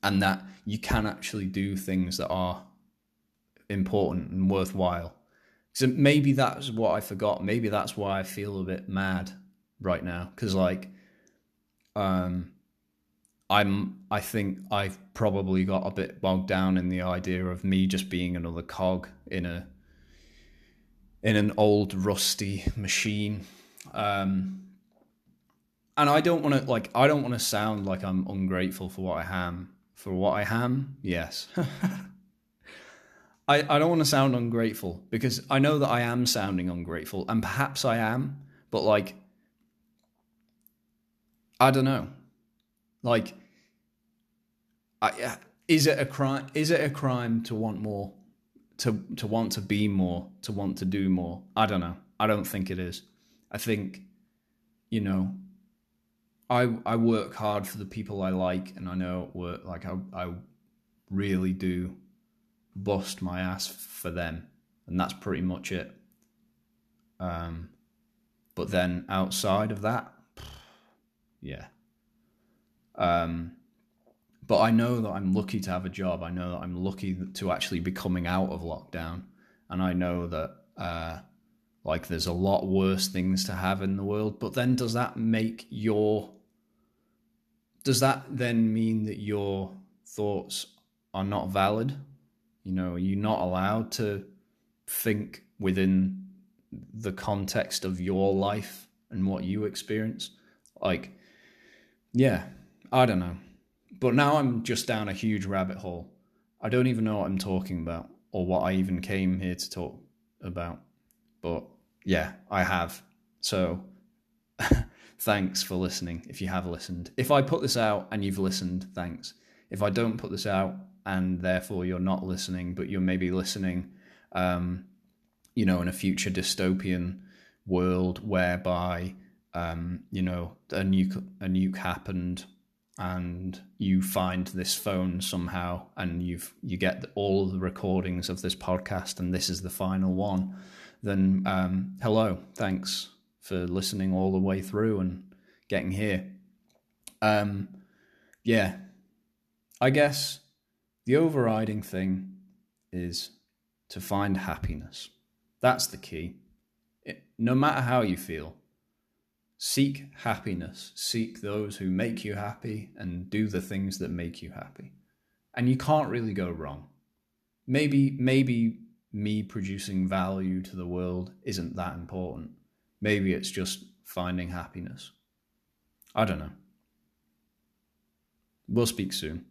and 0.04 0.22
that 0.22 0.44
you 0.66 0.78
can 0.78 1.08
actually 1.08 1.46
do 1.46 1.76
things 1.76 2.18
that 2.18 2.30
are 2.30 2.64
important 3.72 4.32
and 4.32 4.50
worthwhile. 4.50 5.14
So 5.74 5.88
maybe 5.88 6.34
that's 6.34 6.70
what 6.70 6.92
I 6.92 7.00
forgot. 7.00 7.44
Maybe 7.44 7.70
that's 7.70 7.96
why 7.96 8.20
I 8.20 8.24
feel 8.24 8.60
a 8.60 8.64
bit 8.64 8.90
mad 8.90 9.32
right 9.80 10.04
now 10.04 10.30
because 10.36 10.54
like 10.54 10.90
um 11.96 12.52
I'm 13.50 14.00
I 14.10 14.22
think 14.22 14.60
I've 14.72 14.98
probably 15.14 15.66
got 15.66 15.86
a 15.86 15.92
bit 15.92 16.22
bogged 16.22 16.48
down 16.48 16.78
in 16.78 16.88
the 16.88 17.02
idea 17.02 17.46
of 17.46 17.64
me 17.64 17.88
just 17.88 18.10
being 18.10 18.36
another 18.36 18.62
cog 18.62 19.10
in 19.28 19.46
a 19.46 19.68
in 21.24 21.36
an 21.36 21.54
old 21.58 21.94
rusty 21.94 22.64
machine. 22.76 23.46
Um, 23.94 24.64
and 25.98 26.10
I 26.10 26.22
don't 26.22 26.42
want 26.42 26.56
to 26.56 26.70
like 26.70 26.90
I 26.96 27.08
don't 27.08 27.22
want 27.22 27.34
to 27.34 27.40
sound 27.40 27.86
like 27.86 28.04
I'm 28.04 28.26
ungrateful 28.28 28.90
for 28.90 29.02
what 29.02 29.26
I 29.26 29.48
am. 29.48 29.70
For 29.96 30.14
what 30.14 30.32
I 30.32 30.44
am, 30.50 30.98
yes. 31.04 31.48
I, 33.52 33.76
I 33.76 33.80
don't 33.80 33.90
want 33.90 34.00
to 34.00 34.06
sound 34.06 34.34
ungrateful 34.34 35.04
because 35.10 35.42
I 35.50 35.60
know 35.60 35.80
that 35.80 35.90
I 35.90 36.02
am 36.02 36.26
sounding 36.26 36.70
ungrateful 36.70 37.26
and 37.28 37.42
perhaps 37.42 37.84
I 37.84 37.98
am, 37.98 38.46
but 38.70 38.84
like 38.84 39.16
I 41.60 41.70
don't 41.72 41.84
know. 41.84 42.08
Like 43.04 43.34
I, 45.02 45.10
uh, 45.10 45.36
is 45.68 45.86
it 45.86 46.00
a 46.00 46.06
crime? 46.06 46.48
Is 46.54 46.72
it 46.72 46.80
a 46.80 46.90
crime 46.90 47.44
to 47.44 47.56
want 47.56 47.82
more, 47.82 48.14
to 48.78 49.04
to 49.18 49.28
want 49.28 49.52
to 49.54 49.62
be 49.62 49.90
more, 49.90 50.30
to 50.44 50.54
want 50.54 50.78
to 50.78 50.86
do 50.86 51.10
more? 51.10 51.44
I 51.54 51.66
don't 51.66 51.82
know. 51.82 51.98
I 52.22 52.28
don't 52.28 52.46
think 52.46 52.72
it 52.72 52.80
is. 52.80 53.02
I 53.52 53.58
think, 53.58 54.02
you 54.90 55.02
know, 55.02 55.36
I 56.50 56.74
I 56.86 56.96
work 56.96 57.36
hard 57.36 57.68
for 57.68 57.78
the 57.78 57.86
people 57.86 58.22
I 58.22 58.30
like, 58.30 58.78
and 58.78 58.88
I 58.88 58.96
know 58.96 59.30
work 59.34 59.66
like 59.66 59.86
I 59.86 59.98
I 60.14 60.34
really 61.10 61.52
do 61.52 61.98
bust 62.76 63.22
my 63.22 63.42
ass 63.42 63.68
for 63.68 64.12
them, 64.12 64.48
and 64.88 65.00
that's 65.00 65.14
pretty 65.14 65.42
much 65.42 65.72
it. 65.72 65.92
Um, 67.20 67.70
but 68.56 68.72
then 68.72 69.06
outside 69.10 69.72
of 69.72 69.82
that, 69.82 70.12
yeah. 71.42 71.66
Um, 72.96 73.54
but 74.46 74.60
I 74.60 74.72
know 74.72 75.02
that 75.02 75.10
I'm 75.10 75.34
lucky 75.34 75.60
to 75.62 75.70
have 75.70 75.86
a 75.86 75.90
job. 75.90 76.24
I 76.24 76.30
know 76.30 76.52
that 76.52 76.58
I'm 76.58 76.76
lucky 76.76 77.18
to 77.36 77.52
actually 77.52 77.80
be 77.80 77.92
coming 77.92 78.28
out 78.28 78.50
of 78.50 78.62
lockdown, 78.62 79.24
and 79.70 79.82
I 79.82 79.94
know 79.94 80.28
that 80.28 80.56
uh, 80.78 81.20
like 81.84 82.08
there's 82.08 82.28
a 82.28 82.34
lot 82.34 82.68
worse 82.68 83.08
things 83.08 83.46
to 83.46 83.54
have 83.54 83.82
in 83.82 83.98
the 83.98 84.04
world. 84.04 84.40
But 84.40 84.54
then, 84.54 84.76
does 84.76 84.94
that 84.94 85.18
make 85.18 85.68
your 85.70 86.32
does 87.84 88.00
that 88.02 88.26
then 88.30 88.74
mean 88.74 89.06
that 89.06 89.20
your 89.20 89.76
thoughts 90.06 90.68
are 91.14 91.24
not 91.24 91.50
valid? 91.50 91.96
You 92.64 92.74
know, 92.74 92.96
you're 92.96 93.18
not 93.18 93.42
allowed 93.42 93.92
to 93.94 94.26
think 94.88 95.44
within 95.60 96.26
the 96.94 97.12
context 97.12 97.86
of 97.86 98.00
your 98.00 98.34
life 98.34 98.88
and 99.10 99.26
what 99.26 99.44
you 99.44 99.66
experience? 99.66 100.32
Like, 100.82 101.12
yeah, 102.14 102.44
I 102.92 103.06
don't 103.06 103.20
know. 103.20 103.38
But 104.00 104.16
now 104.16 104.38
I'm 104.38 104.64
just 104.64 104.88
down 104.88 105.10
a 105.10 105.14
huge 105.14 105.46
rabbit 105.46 105.78
hole. 105.78 106.12
I 106.62 106.70
don't 106.70 106.88
even 106.88 107.04
know 107.04 107.20
what 107.20 107.26
I'm 107.26 107.38
talking 107.38 107.80
about 107.80 108.10
or 108.32 108.46
what 108.46 108.62
I 108.62 108.74
even 108.74 109.02
came 109.02 109.40
here 109.40 109.56
to 109.56 109.70
talk 109.70 110.00
about. 110.42 110.82
But 111.42 111.64
yeah, 112.06 112.34
I 112.50 112.64
have. 112.64 113.02
So 113.42 113.84
thanks 115.20 115.62
for 115.62 115.76
listening 115.76 116.26
if 116.30 116.42
you 116.42 116.48
have 116.48 116.66
listened. 116.66 117.12
If 117.18 117.32
I 117.32 117.42
put 117.42 117.62
this 117.62 117.78
out 117.78 118.08
and 118.12 118.24
you've 118.24 118.40
listened, 118.40 118.88
thanks. 118.94 119.34
If 119.70 119.82
I 119.82 119.90
don't 119.90 120.18
put 120.18 120.32
this 120.32 120.46
out 120.46 120.76
and 121.06 121.42
therefore 121.42 121.86
you're 121.86 122.00
not 122.00 122.24
listening, 122.24 122.74
but 122.74 122.90
you're 122.90 123.02
maybe 123.02 123.32
listening 123.32 123.92
um, 124.34 124.86
you 125.56 125.66
know, 125.66 125.82
in 125.82 125.88
a 125.88 125.94
future 125.94 126.30
dystopian 126.30 127.20
world 127.66 128.26
whereby, 128.28 129.16
um, 129.54 130.04
you 130.12 130.22
know, 130.22 130.56
a 130.72 130.82
nuke 130.82 131.24
a 131.40 131.46
nuke 131.46 131.78
happened 131.78 132.46
and 132.98 133.60
you 133.78 134.02
find 134.02 134.48
this 134.48 134.76
phone 134.76 135.22
somehow 135.22 135.86
and 135.98 136.22
you've 136.24 136.54
you 136.62 136.78
get 136.78 137.06
all 137.16 137.48
the 137.48 137.60
recordings 137.60 138.30
of 138.30 138.42
this 138.42 138.56
podcast 138.56 139.20
and 139.20 139.34
this 139.34 139.50
is 139.50 139.62
the 139.62 139.70
final 139.70 140.14
one 140.14 140.56
then 141.02 141.42
um, 141.46 141.98
hello 142.02 142.38
thanks 142.54 143.10
for 143.40 143.66
listening 143.66 144.14
all 144.14 144.32
the 144.32 144.38
way 144.38 144.62
through 144.62 145.00
and 145.00 145.24
getting 145.68 145.92
here. 145.92 146.32
Um, 147.22 147.70
yeah 148.44 148.76
i 149.80 149.90
guess 149.90 150.40
the 151.06 151.16
overriding 151.16 151.82
thing 151.82 152.36
is 152.92 153.32
to 153.90 154.00
find 154.02 154.38
happiness 154.38 155.10
that's 155.62 155.88
the 155.88 155.98
key 155.98 156.36
it, 157.04 157.24
no 157.38 157.56
matter 157.56 157.82
how 157.82 158.02
you 158.02 158.18
feel 158.18 158.56
Seek 159.64 160.08
happiness. 160.24 160.92
Seek 160.96 161.42
those 161.42 161.78
who 161.78 161.92
make 161.92 162.26
you 162.26 162.34
happy 162.34 162.90
and 162.98 163.30
do 163.30 163.48
the 163.48 163.62
things 163.62 164.00
that 164.00 164.10
make 164.10 164.42
you 164.42 164.50
happy. 164.50 164.92
And 165.54 165.70
you 165.70 165.78
can't 165.78 166.10
really 166.10 166.34
go 166.34 166.50
wrong. 166.50 166.88
Maybe, 167.68 168.10
maybe 168.18 168.80
me 169.14 169.44
producing 169.44 170.08
value 170.08 170.64
to 170.64 170.76
the 170.76 170.88
world 170.88 171.34
isn't 171.44 171.76
that 171.76 171.94
important. 171.94 172.54
Maybe 173.02 173.34
it's 173.34 173.52
just 173.52 173.86
finding 174.04 174.50
happiness. 174.50 175.12
I 176.16 176.26
don't 176.26 176.40
know. 176.40 176.54
We'll 178.68 178.88
speak 178.88 179.14
soon. 179.14 179.46